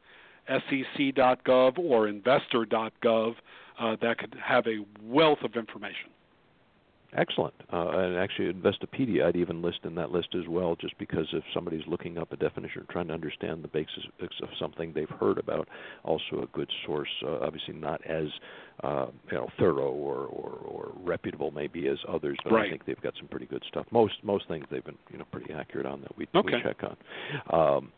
[0.47, 3.35] SEC.gov, or Investor.gov,
[3.79, 6.09] uh, that could have a wealth of information.
[7.15, 7.53] Excellent.
[7.71, 11.43] Uh, and actually, Investopedia, I'd even list in that list as well, just because if
[11.53, 15.67] somebody's looking up a definition, trying to understand the basics of something they've heard about,
[16.03, 17.09] also a good source.
[17.23, 18.27] Uh, obviously, not as
[18.83, 23.01] uh, you know thorough or, or, or reputable maybe as others, but I think they've
[23.01, 23.85] got some pretty good stuff.
[23.91, 26.55] Most most things they've been you know pretty accurate on that we, Okay.
[26.55, 27.77] we check on.
[27.77, 27.91] Um,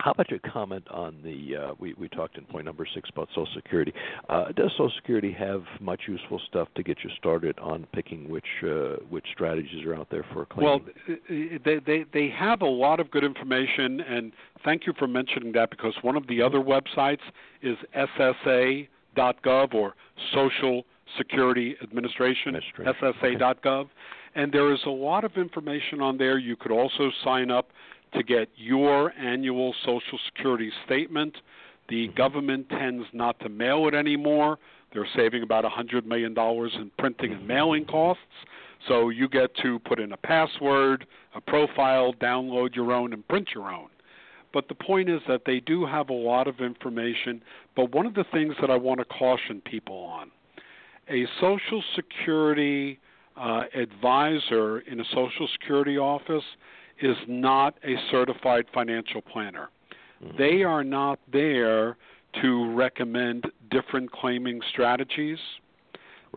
[0.00, 1.56] how about your comment on the?
[1.56, 3.92] Uh, we we talked in point number six about Social Security.
[4.28, 8.44] Uh, does Social Security have much useful stuff to get you started on picking which
[8.62, 10.80] uh, which strategies are out there for Well,
[11.28, 14.32] they, they they have a lot of good information, and
[14.64, 17.20] thank you for mentioning that because one of the other websites
[17.62, 19.94] is SSA.gov or
[20.34, 20.84] Social
[21.16, 23.88] Security Administration, Administration, SSA.gov,
[24.34, 26.38] and there is a lot of information on there.
[26.38, 27.70] You could also sign up
[28.16, 31.36] to get your annual Social Security statement.
[31.88, 34.58] The government tends not to mail it anymore.
[34.92, 38.22] They're saving about a $100 million in printing and mailing costs.
[38.88, 43.48] So you get to put in a password, a profile, download your own, and print
[43.54, 43.88] your own.
[44.52, 47.42] But the point is that they do have a lot of information.
[47.74, 50.30] But one of the things that I want to caution people on
[51.08, 52.98] a Social Security
[53.36, 56.44] uh, advisor in a Social Security office
[57.02, 59.68] is not a certified financial planner.
[60.38, 61.96] They are not there
[62.40, 65.38] to recommend different claiming strategies.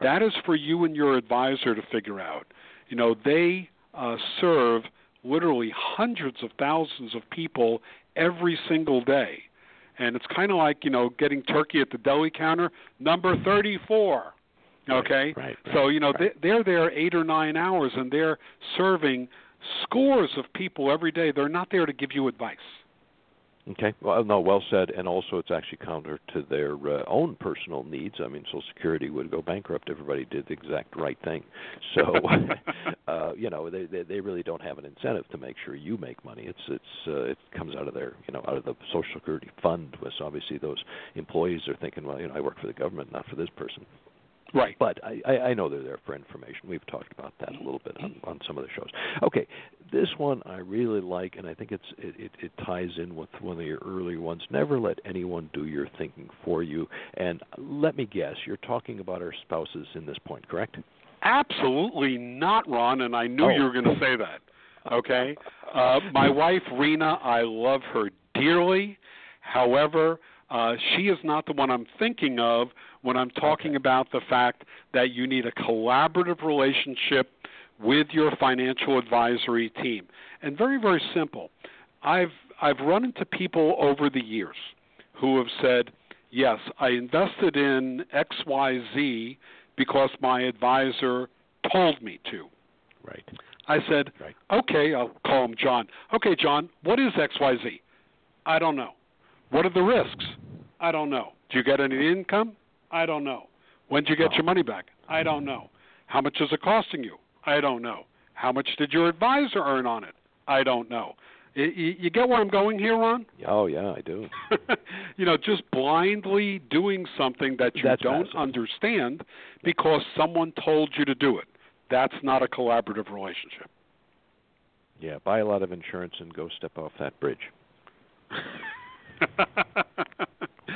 [0.01, 2.47] That is for you and your advisor to figure out.
[2.89, 4.83] You know, they uh, serve
[5.23, 7.81] literally hundreds of thousands of people
[8.15, 9.39] every single day.
[9.97, 14.33] And it's kind of like, you know, getting turkey at the deli counter, number 34.
[14.89, 15.33] Okay?
[15.37, 16.33] right, so, you know, right.
[16.41, 18.39] they, they're there eight or nine hours and they're
[18.77, 19.27] serving
[19.83, 21.31] scores of people every day.
[21.31, 22.57] They're not there to give you advice.
[23.71, 23.93] Okay.
[24.01, 24.89] Well, no, well said.
[24.89, 28.15] And also, it's actually counter to their uh, own personal needs.
[28.23, 29.89] I mean, Social Security would go bankrupt.
[29.89, 31.43] if Everybody did the exact right thing.
[31.93, 32.15] So,
[33.07, 35.97] uh, you know, they, they they really don't have an incentive to make sure you
[35.97, 36.43] make money.
[36.47, 39.49] It's it's uh, it comes out of their you know out of the Social Security
[39.61, 39.95] fund.
[40.01, 40.81] Was obviously those
[41.13, 43.85] employees are thinking, well, you know, I work for the government, not for this person.
[44.53, 44.75] Right.
[44.79, 46.67] But I, I, I know they're there for information.
[46.67, 48.89] We've talked about that a little bit on, on some of the shows.
[49.23, 49.47] Okay,
[49.91, 53.29] this one I really like, and I think it's it, it, it ties in with
[53.41, 54.41] one of your earlier ones.
[54.49, 56.87] Never let anyone do your thinking for you.
[57.15, 60.77] And let me guess, you're talking about our spouses in this point, correct?
[61.21, 63.49] Absolutely not, Ron, and I knew Oh.
[63.49, 64.39] you were going to say that.
[64.91, 65.35] Okay?
[65.73, 68.97] Uh, my wife, Rena, I love her dearly.
[69.41, 70.19] However,
[70.49, 72.69] uh, she is not the one I'm thinking of
[73.01, 77.29] when I'm talking about the fact that you need a collaborative relationship
[77.81, 80.07] with your financial advisory team.
[80.41, 81.49] And very, very simple.
[82.03, 82.31] I've
[82.61, 84.55] I've run into people over the years
[85.13, 85.91] who have said,
[86.31, 89.37] "Yes, I invested in XYZ
[89.77, 91.29] because my advisor
[91.71, 92.47] told me to."
[93.03, 93.23] Right.
[93.67, 94.35] I said, Right.
[94.51, 95.87] "Okay, I'll call him John.
[96.13, 97.81] Okay, John, what is XYZ?"
[98.45, 98.93] I don't know.
[99.51, 100.25] What are the risks?
[100.79, 101.33] I don't know.
[101.49, 102.53] Do you get any income?
[102.91, 103.47] I don't know.
[103.89, 104.85] When did you get your money back?
[105.07, 105.69] I don't know.
[106.07, 107.17] How much is it costing you?
[107.45, 108.05] I don't know.
[108.33, 110.13] How much did your advisor earn on it?
[110.47, 111.13] I don't know.
[111.55, 113.25] Y- y- You get where I'm going here, Ron?
[113.47, 114.27] Oh yeah, I do.
[115.17, 118.39] you know, just blindly doing something that you That's don't passive.
[118.39, 119.23] understand
[119.63, 121.45] because someone told you to do it.
[121.89, 123.69] That's not a collaborative relationship.
[125.01, 127.39] Yeah, buy a lot of insurance and go step off that bridge.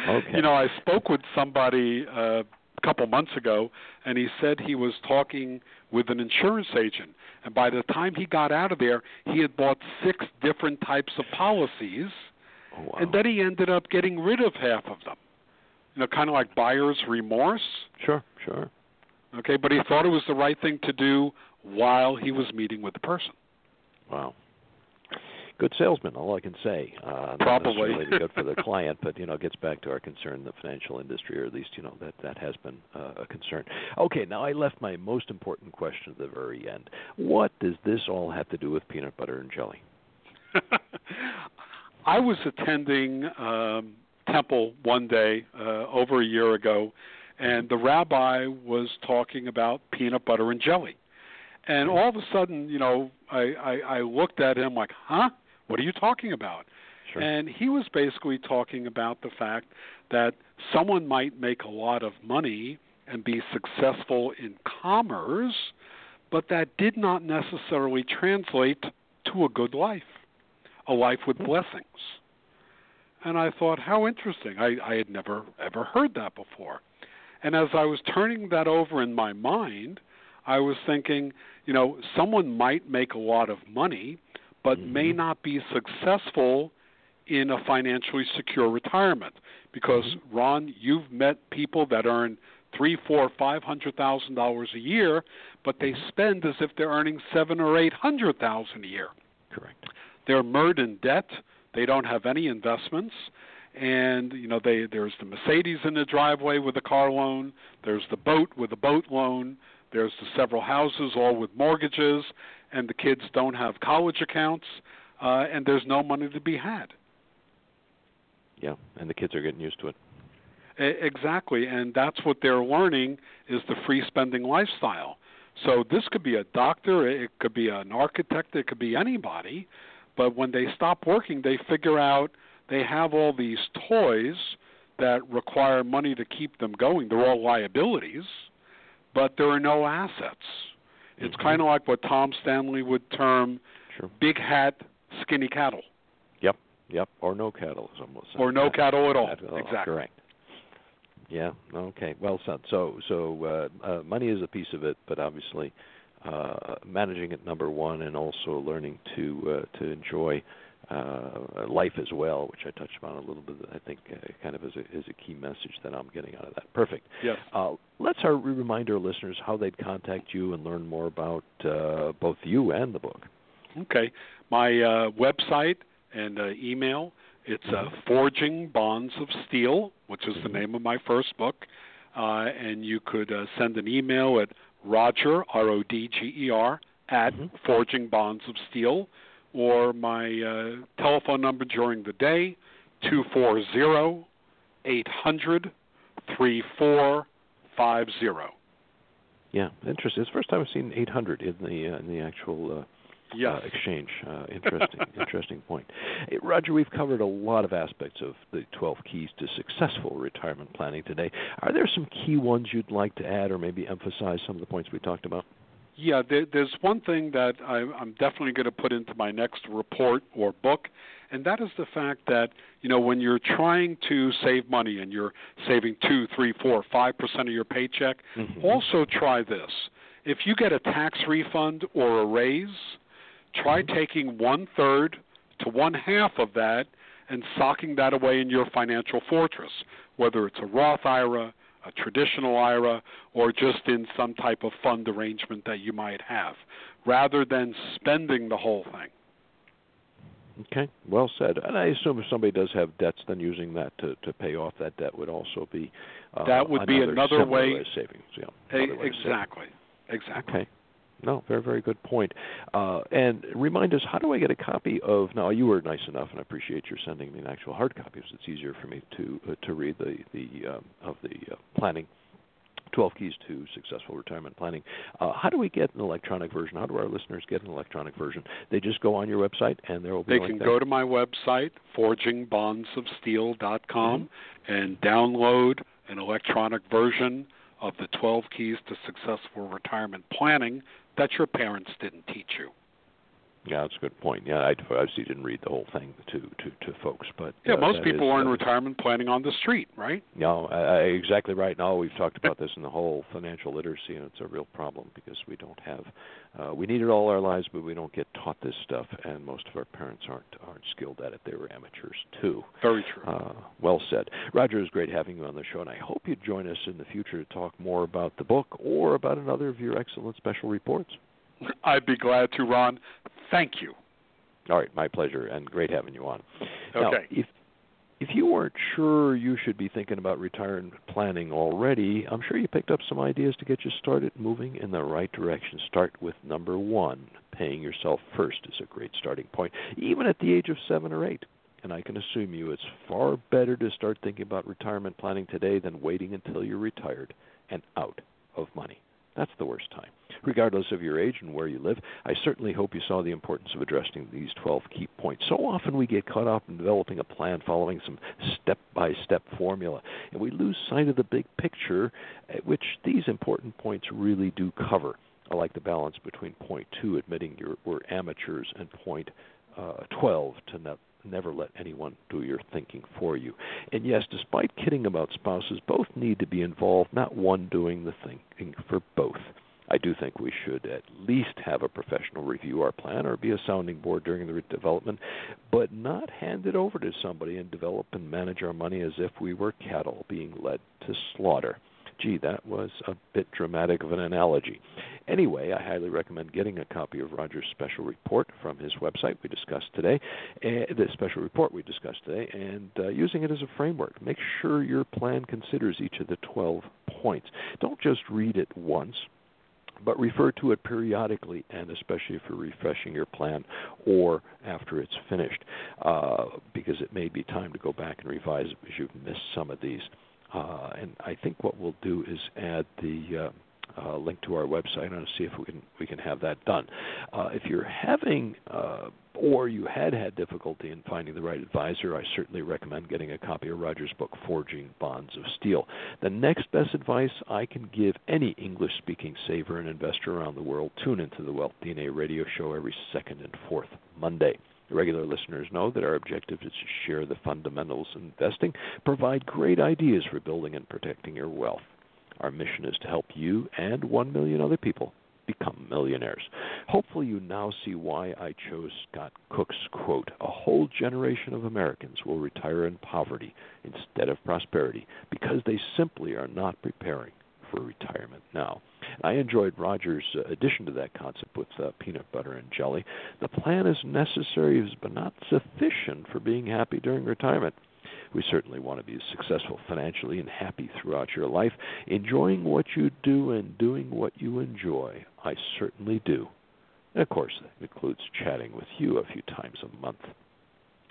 [0.09, 0.31] Okay.
[0.35, 2.43] You know, I spoke with somebody uh,
[2.83, 3.71] couple months ago,
[4.05, 7.11] and he said he was talking with an insurance agent,
[7.45, 11.13] and by the time he got out of there, he had bought six different types
[11.17, 12.09] of policies,
[12.75, 12.97] Oh, wow.
[12.99, 15.15] and then he ended up getting rid of half of them.
[15.95, 17.61] You know, kind of like buyer's remorse.
[18.03, 18.69] Sure, sure.
[19.37, 21.31] Okay, but he thought it was the right thing to do
[21.61, 23.31] while he was meeting with the person.
[24.11, 24.33] Wow.
[25.59, 26.93] Good salesman, all I can say.
[27.05, 28.05] Uh, Probably.
[28.09, 30.99] good for the client, but you know, it gets back to our concern, the financial
[30.99, 33.63] industry, or at least you know that that has been uh, a concern.
[33.97, 36.89] Okay, now I left my most important question at the very end.
[37.17, 39.81] What does this all have to do with peanut butter and jelly?
[42.05, 43.93] I was attending um,
[44.27, 46.91] temple one day uh, over a year ago,
[47.39, 50.97] and the rabbi was talking about peanut butter and jelly.
[51.67, 55.29] And all of a sudden, you know, I, I, I looked at him like, huh?
[55.67, 56.65] What are you talking about?
[57.11, 57.21] Sure.
[57.21, 59.67] And he was basically talking about the fact
[60.11, 60.33] that
[60.73, 65.55] someone might make a lot of money and be successful in commerce,
[66.31, 68.83] but that did not necessarily translate
[69.31, 70.01] to a good life,
[70.87, 71.85] a life with blessings.
[73.25, 74.57] And I thought, how interesting.
[74.59, 76.81] I, I had never ever heard that before.
[77.41, 79.99] And as I was turning that over in my mind,
[80.45, 81.33] I was thinking,
[81.65, 84.17] you know, someone might make a lot of money,
[84.63, 84.93] but mm-hmm.
[84.93, 86.71] may not be successful
[87.27, 89.33] in a financially secure retirement.
[89.71, 90.37] Because mm-hmm.
[90.37, 92.37] Ron, you've met people that earn
[92.75, 95.23] three, four, five hundred thousand dollars a year,
[95.63, 96.07] but they mm-hmm.
[96.07, 99.09] spend as if they're earning seven or eight hundred thousand a year.
[99.51, 99.85] Correct.
[100.27, 101.29] They're mired in debt.
[101.73, 103.13] They don't have any investments.
[103.79, 107.53] And you know, they there's the Mercedes in the driveway with a car loan.
[107.83, 109.57] There's the boat with a boat loan.
[109.91, 112.23] There's the several houses all with mortgages,
[112.73, 114.65] and the kids don't have college accounts,
[115.21, 116.87] uh, and there's no money to be had.
[118.59, 119.95] Yeah, and the kids are getting used to it.
[120.79, 123.17] E- Exactly, and that's what they're learning
[123.47, 125.17] is the free spending lifestyle.
[125.65, 129.67] So this could be a doctor, it could be an architect, it could be anybody,
[130.17, 132.31] but when they stop working, they figure out
[132.69, 134.35] they have all these toys
[134.99, 137.09] that require money to keep them going.
[137.09, 138.23] They're all liabilities,
[139.13, 140.45] but there are no assets.
[141.17, 143.59] It's kind of like what Tom Stanley would term
[143.97, 144.09] Sure.
[144.19, 144.75] big hat,
[145.21, 145.81] skinny cattle,
[146.41, 146.55] Yep.
[146.89, 147.09] Yep.
[147.21, 148.27] Or no cattle, as almost.
[148.37, 149.27] or no cattle at all.
[149.27, 149.93] Cattle, Exactly.
[149.93, 150.19] Correct.
[151.29, 151.51] Yeah.
[151.73, 152.15] Okay.
[152.19, 152.59] Well said.
[152.69, 155.71] So, so uh, uh, money is a piece of it, but obviously,
[156.25, 160.41] uh, managing it number one, and also learning to uh, to enjoy
[160.89, 163.55] uh, life as well, which I touched on a little bit.
[163.73, 166.55] I think uh, kind of as a a key message that I'm getting out of
[166.55, 166.71] that.
[166.73, 167.07] Perfect.
[167.23, 167.37] Yes.
[167.53, 172.11] Uh, let's our, remind our listeners how they'd contact you and learn more about uh,
[172.19, 173.21] both you and the book.
[173.77, 174.11] Okay.
[174.51, 175.77] My uh, website
[176.13, 177.13] and uh, email,
[177.45, 181.55] it's uh, Forging Bonds of Steel, which is the name of my first book.
[182.15, 184.49] Uh, and you could uh, send an email at
[184.85, 186.79] Rodger, R O D G E R,
[187.09, 187.33] at
[187.65, 189.07] Forging Bonds of Steel,
[189.53, 192.55] or my uh, telephone number during the day,
[193.09, 194.25] 240
[194.85, 195.71] 800
[196.37, 198.53] 3450.
[199.51, 200.21] Yeah, interesting.
[200.21, 202.83] It's the first time I've seen 800 in the uh, in the actual uh,
[203.35, 203.61] Yes.
[203.63, 204.09] uh, exchange.
[204.27, 205.87] Uh, interesting, interesting point.
[206.29, 210.71] Hey, Rodger, we've covered a lot of aspects of the 12 keys to successful retirement
[210.73, 211.31] planning today.
[211.63, 214.67] Are there some key ones you'd like to add, or maybe emphasize some of the
[214.67, 215.45] points we talked about?
[215.95, 219.67] Yeah, there, there's one thing that I, I'm definitely going to put into my next
[219.69, 220.87] report or book,
[221.31, 222.49] and that is the fact that
[222.81, 225.33] you know when you're trying to save money and you're
[225.67, 228.65] saving two, three, four, five percent of your paycheck, mm-hmm.
[228.65, 229.69] also try this.
[230.25, 232.67] If you get a tax refund or a raise,
[233.61, 233.95] try mm-hmm.
[233.95, 235.17] taking one third
[235.59, 236.87] to one half of that
[237.29, 239.71] and socking that away in your financial fortress,
[240.17, 241.53] whether it's a Roth IRA,
[241.85, 243.01] a traditional IRA,
[243.33, 246.55] or just in some type of fund arrangement that you might have,
[247.05, 249.09] rather than spending the whole thing.
[250.71, 251.57] Okay, well said.
[251.63, 254.73] And I assume if somebody does have debts, then using that to, to pay off
[254.79, 255.91] that debt would also be
[256.35, 258.23] uh, That would be another way- of savings.
[258.37, 259.65] Yeah, another way exactly.
[260.09, 260.53] Exactly.
[260.61, 260.69] Okay.
[261.23, 262.33] No, very, very good point.
[262.73, 265.29] Uh, and remind us, how do I get a copy of?
[265.35, 268.11] Now, you were nice enough, and I appreciate your sending me an actual hard copy,
[268.15, 271.55] because it's easier for me to uh, to read the the uh, of the uh,
[271.77, 272.07] planning.
[272.91, 274.83] 12 Keys to Successful Retirement Planning.
[275.19, 276.77] Uh, how do we get an electronic version?
[276.77, 278.43] How do our listeners get an electronic version?
[278.69, 280.37] They just go on your website, and there will be.
[280.37, 284.73] They can go to my website, forgingbondsofsteel.com, Mm-hmm.
[284.73, 287.45] and download an electronic version
[287.81, 290.81] of the 12 Keys to Successful Retirement Planning
[291.17, 292.69] that your parents didn't teach you.
[293.65, 294.43] Yeah, that's a good point.
[294.45, 297.77] Yeah, I obviously didn't read the whole thing to to, to folks, but yeah, uh,
[297.77, 300.23] most people is, are in uh, retirement planning on the street, right?
[300.35, 301.77] No, uh, exactly right.
[301.77, 305.09] Now we've talked about this in the whole financial literacy, and it's a real problem
[305.15, 306.03] because we don't have.
[306.59, 309.45] Uh, we need it all our lives, but we don't get taught this stuff, and
[309.45, 311.39] most of our parents aren't aren't skilled at it.
[311.45, 312.63] They were amateurs too.
[312.81, 313.23] Very true.
[313.23, 314.79] Uh, well said, Rodger.
[314.79, 316.97] It was great having you on the show, and I hope you join us in
[316.97, 320.67] the future to talk more about the book or about another of your excellent special
[320.67, 321.11] reports.
[321.83, 322.99] I'd be glad to, Ron.
[323.53, 323.93] Thank you.
[324.71, 326.41] All right, my pleasure, and great having you on.
[326.95, 327.27] Now, Okay.
[327.29, 327.45] if
[328.19, 332.69] if you weren't sure you should be thinking about retirement planning already, I'm sure you
[332.69, 335.77] picked up some ideas to get you started moving in the right direction.
[335.87, 337.27] Start with number one.
[337.51, 341.25] Paying yourself first is a great starting point, even at the age of seven or
[341.25, 341.43] eight.
[341.83, 345.79] And I can assume you it's far better to start thinking about retirement planning today
[345.79, 347.33] than waiting until you're retired
[347.69, 348.21] and out
[348.55, 348.99] of money.
[349.35, 350.09] That's the worst time.
[350.43, 353.69] Regardless of your age and where you live, I certainly hope you saw the importance
[353.73, 355.43] of addressing these 12 key points.
[355.47, 358.19] So often we get caught up in developing a plan following some
[358.61, 362.11] step by step formula, and we lose sight of the big picture,
[362.49, 365.15] eh, which these important points really do cover.
[365.51, 369.29] I like the balance between point two, admitting you're, we're amateurs, and point
[369.77, 370.95] uh, 12, to ne-
[371.25, 373.53] never let anyone do your thinking for you.
[373.91, 378.13] And yes, despite kidding about spouses, both need to be involved, not one doing the
[378.23, 379.39] thinking for both.
[379.89, 383.51] I do think we should at least have a professional review our plan or be
[383.51, 385.19] a sounding board during the development,
[385.71, 389.31] but not hand it over to somebody and develop and manage our money as if
[389.41, 391.77] we were cattle being led to slaughter.
[392.19, 394.79] Gee, that was a bit dramatic of an analogy.
[395.27, 399.49] Anyway, I highly recommend getting a copy of Rodger's special report from his website we
[399.49, 400.19] discussed today,
[400.63, 404.21] uh, the special report we discussed today, and uh, using it as a framework.
[404.21, 406.83] Make sure your plan considers each of the 12
[407.21, 407.47] points.
[407.79, 409.15] Don't just read it once,
[410.03, 413.63] but refer to it periodically and especially if you're refreshing your plan
[414.05, 415.63] or after it's finished,
[416.01, 419.39] uh, because it may be time to go back and revise it because you've missed
[419.55, 420.01] some of these.
[420.53, 423.51] Uh, and I think what we'll do is add the
[423.97, 426.63] uh, uh, link to our website and see if we can we can have that
[426.65, 426.87] done.
[427.31, 432.15] Uh, if you're having uh, or you had had difficulty in finding the right advisor,
[432.15, 435.87] I certainly recommend getting a copy of Rodger's book, Forging Bonds of Steel.
[436.21, 440.61] The next best advice I can give any English speaking saver and investor around the
[440.61, 443.89] world tune into the Wealth DNA radio show every second and fourth
[444.19, 444.57] Monday.
[444.89, 448.73] Regular listeners know that our objective is to share the fundamentals of investing,
[449.05, 451.81] provide great ideas for building and protecting your wealth.
[452.41, 455.13] Our mission is to help you and one million other people
[455.45, 456.43] become millionaires.
[456.87, 462.25] Hopefully, you now see why I chose Scott Cook's quote A whole generation of Americans
[462.25, 463.53] will retire in poverty
[463.83, 467.31] instead of prosperity because they simply are not preparing
[467.73, 468.81] for retirement now.
[469.23, 473.05] I enjoyed Rodger's uh, addition to that concept with uh, peanut butter and jelly.
[473.41, 477.75] The plan is necessary, but not sufficient for being happy during retirement.
[478.33, 481.73] We certainly want to be successful financially and happy throughout your life,
[482.07, 485.23] enjoying what you do and doing what you enjoy.
[485.43, 486.47] I certainly do.
[487.13, 490.17] And of course, that includes chatting with you a few times a month.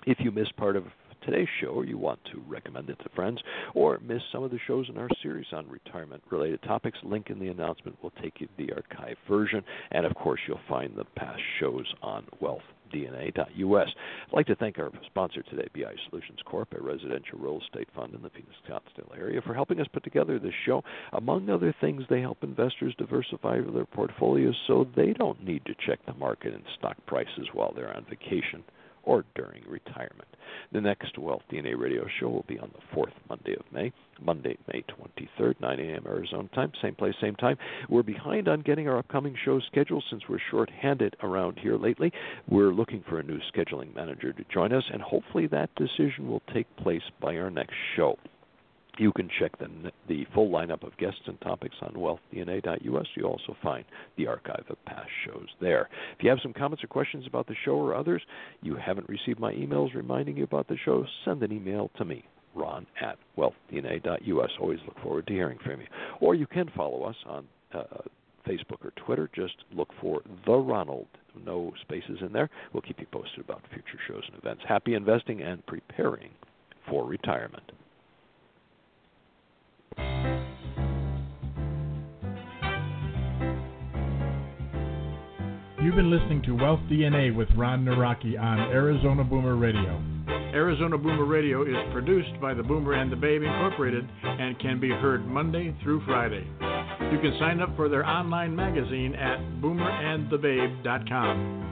[0.05, 0.85] If you missed part of
[1.23, 3.41] today's show or you want to recommend it to friends
[3.75, 7.39] or miss some of the shows in our series on retirement related topics, link in
[7.39, 9.63] the announcement will take you to the archive version.
[9.91, 13.89] And of course, you'll find the past shows on wealthdna.us.
[13.89, 18.15] I'd like to thank our sponsor today, BI Solutions Corp., a residential real estate fund
[18.15, 20.83] in the Phoenix Scottsdale area, for helping us put together this show.
[21.13, 26.01] Among other things, they help investors diversify their portfolios so they don't need to check
[26.07, 28.63] the market and stock prices while they're on vacation
[29.05, 30.29] or during retirement.
[30.73, 34.57] The next Wealth DNA radio show will be on the fourth Monday of May, Monday,
[34.73, 36.05] May 23rd, 9 a.m.
[36.07, 37.57] Arizona time, same place, same time.
[37.89, 42.13] We're behind on getting our upcoming show scheduled since we're short-handed around here lately.
[42.49, 46.43] We're looking for a new scheduling manager to join us, and hopefully that decision will
[46.53, 48.19] take place by our next show.
[48.99, 49.69] You can check the,
[50.07, 53.07] the full lineup of guests and topics on wealthdna.us.
[53.15, 53.85] You also find
[54.19, 55.89] the archive of past shows there.
[56.17, 58.23] If you have some comments or questions about the show or others,
[58.61, 62.25] you haven't received my emails reminding you about the show, send an email to me,
[62.55, 64.51] ron at wealthdna.us.
[64.61, 65.87] Always look forward to hearing from you.
[66.21, 67.85] Or you can follow us on uh,
[68.47, 69.31] Facebook or Twitter.
[69.35, 71.07] Just look for The Ronald.
[71.47, 72.51] No spaces in there.
[72.75, 74.63] We'll keep you posted about future shows and events.
[74.69, 76.31] Happy investing and preparing
[76.91, 77.73] for retirement.
[85.93, 90.03] You've been listening to Wealth DNA with Ron Nawrocki on Arizona Boomer Radio.
[90.55, 94.89] Arizona Boomer Radio is produced by the Boomer and the Babe Incorporated and can be
[94.89, 96.47] heard Monday through Friday.
[97.13, 101.72] You can sign up for their online magazine at boomerandthebabe.com.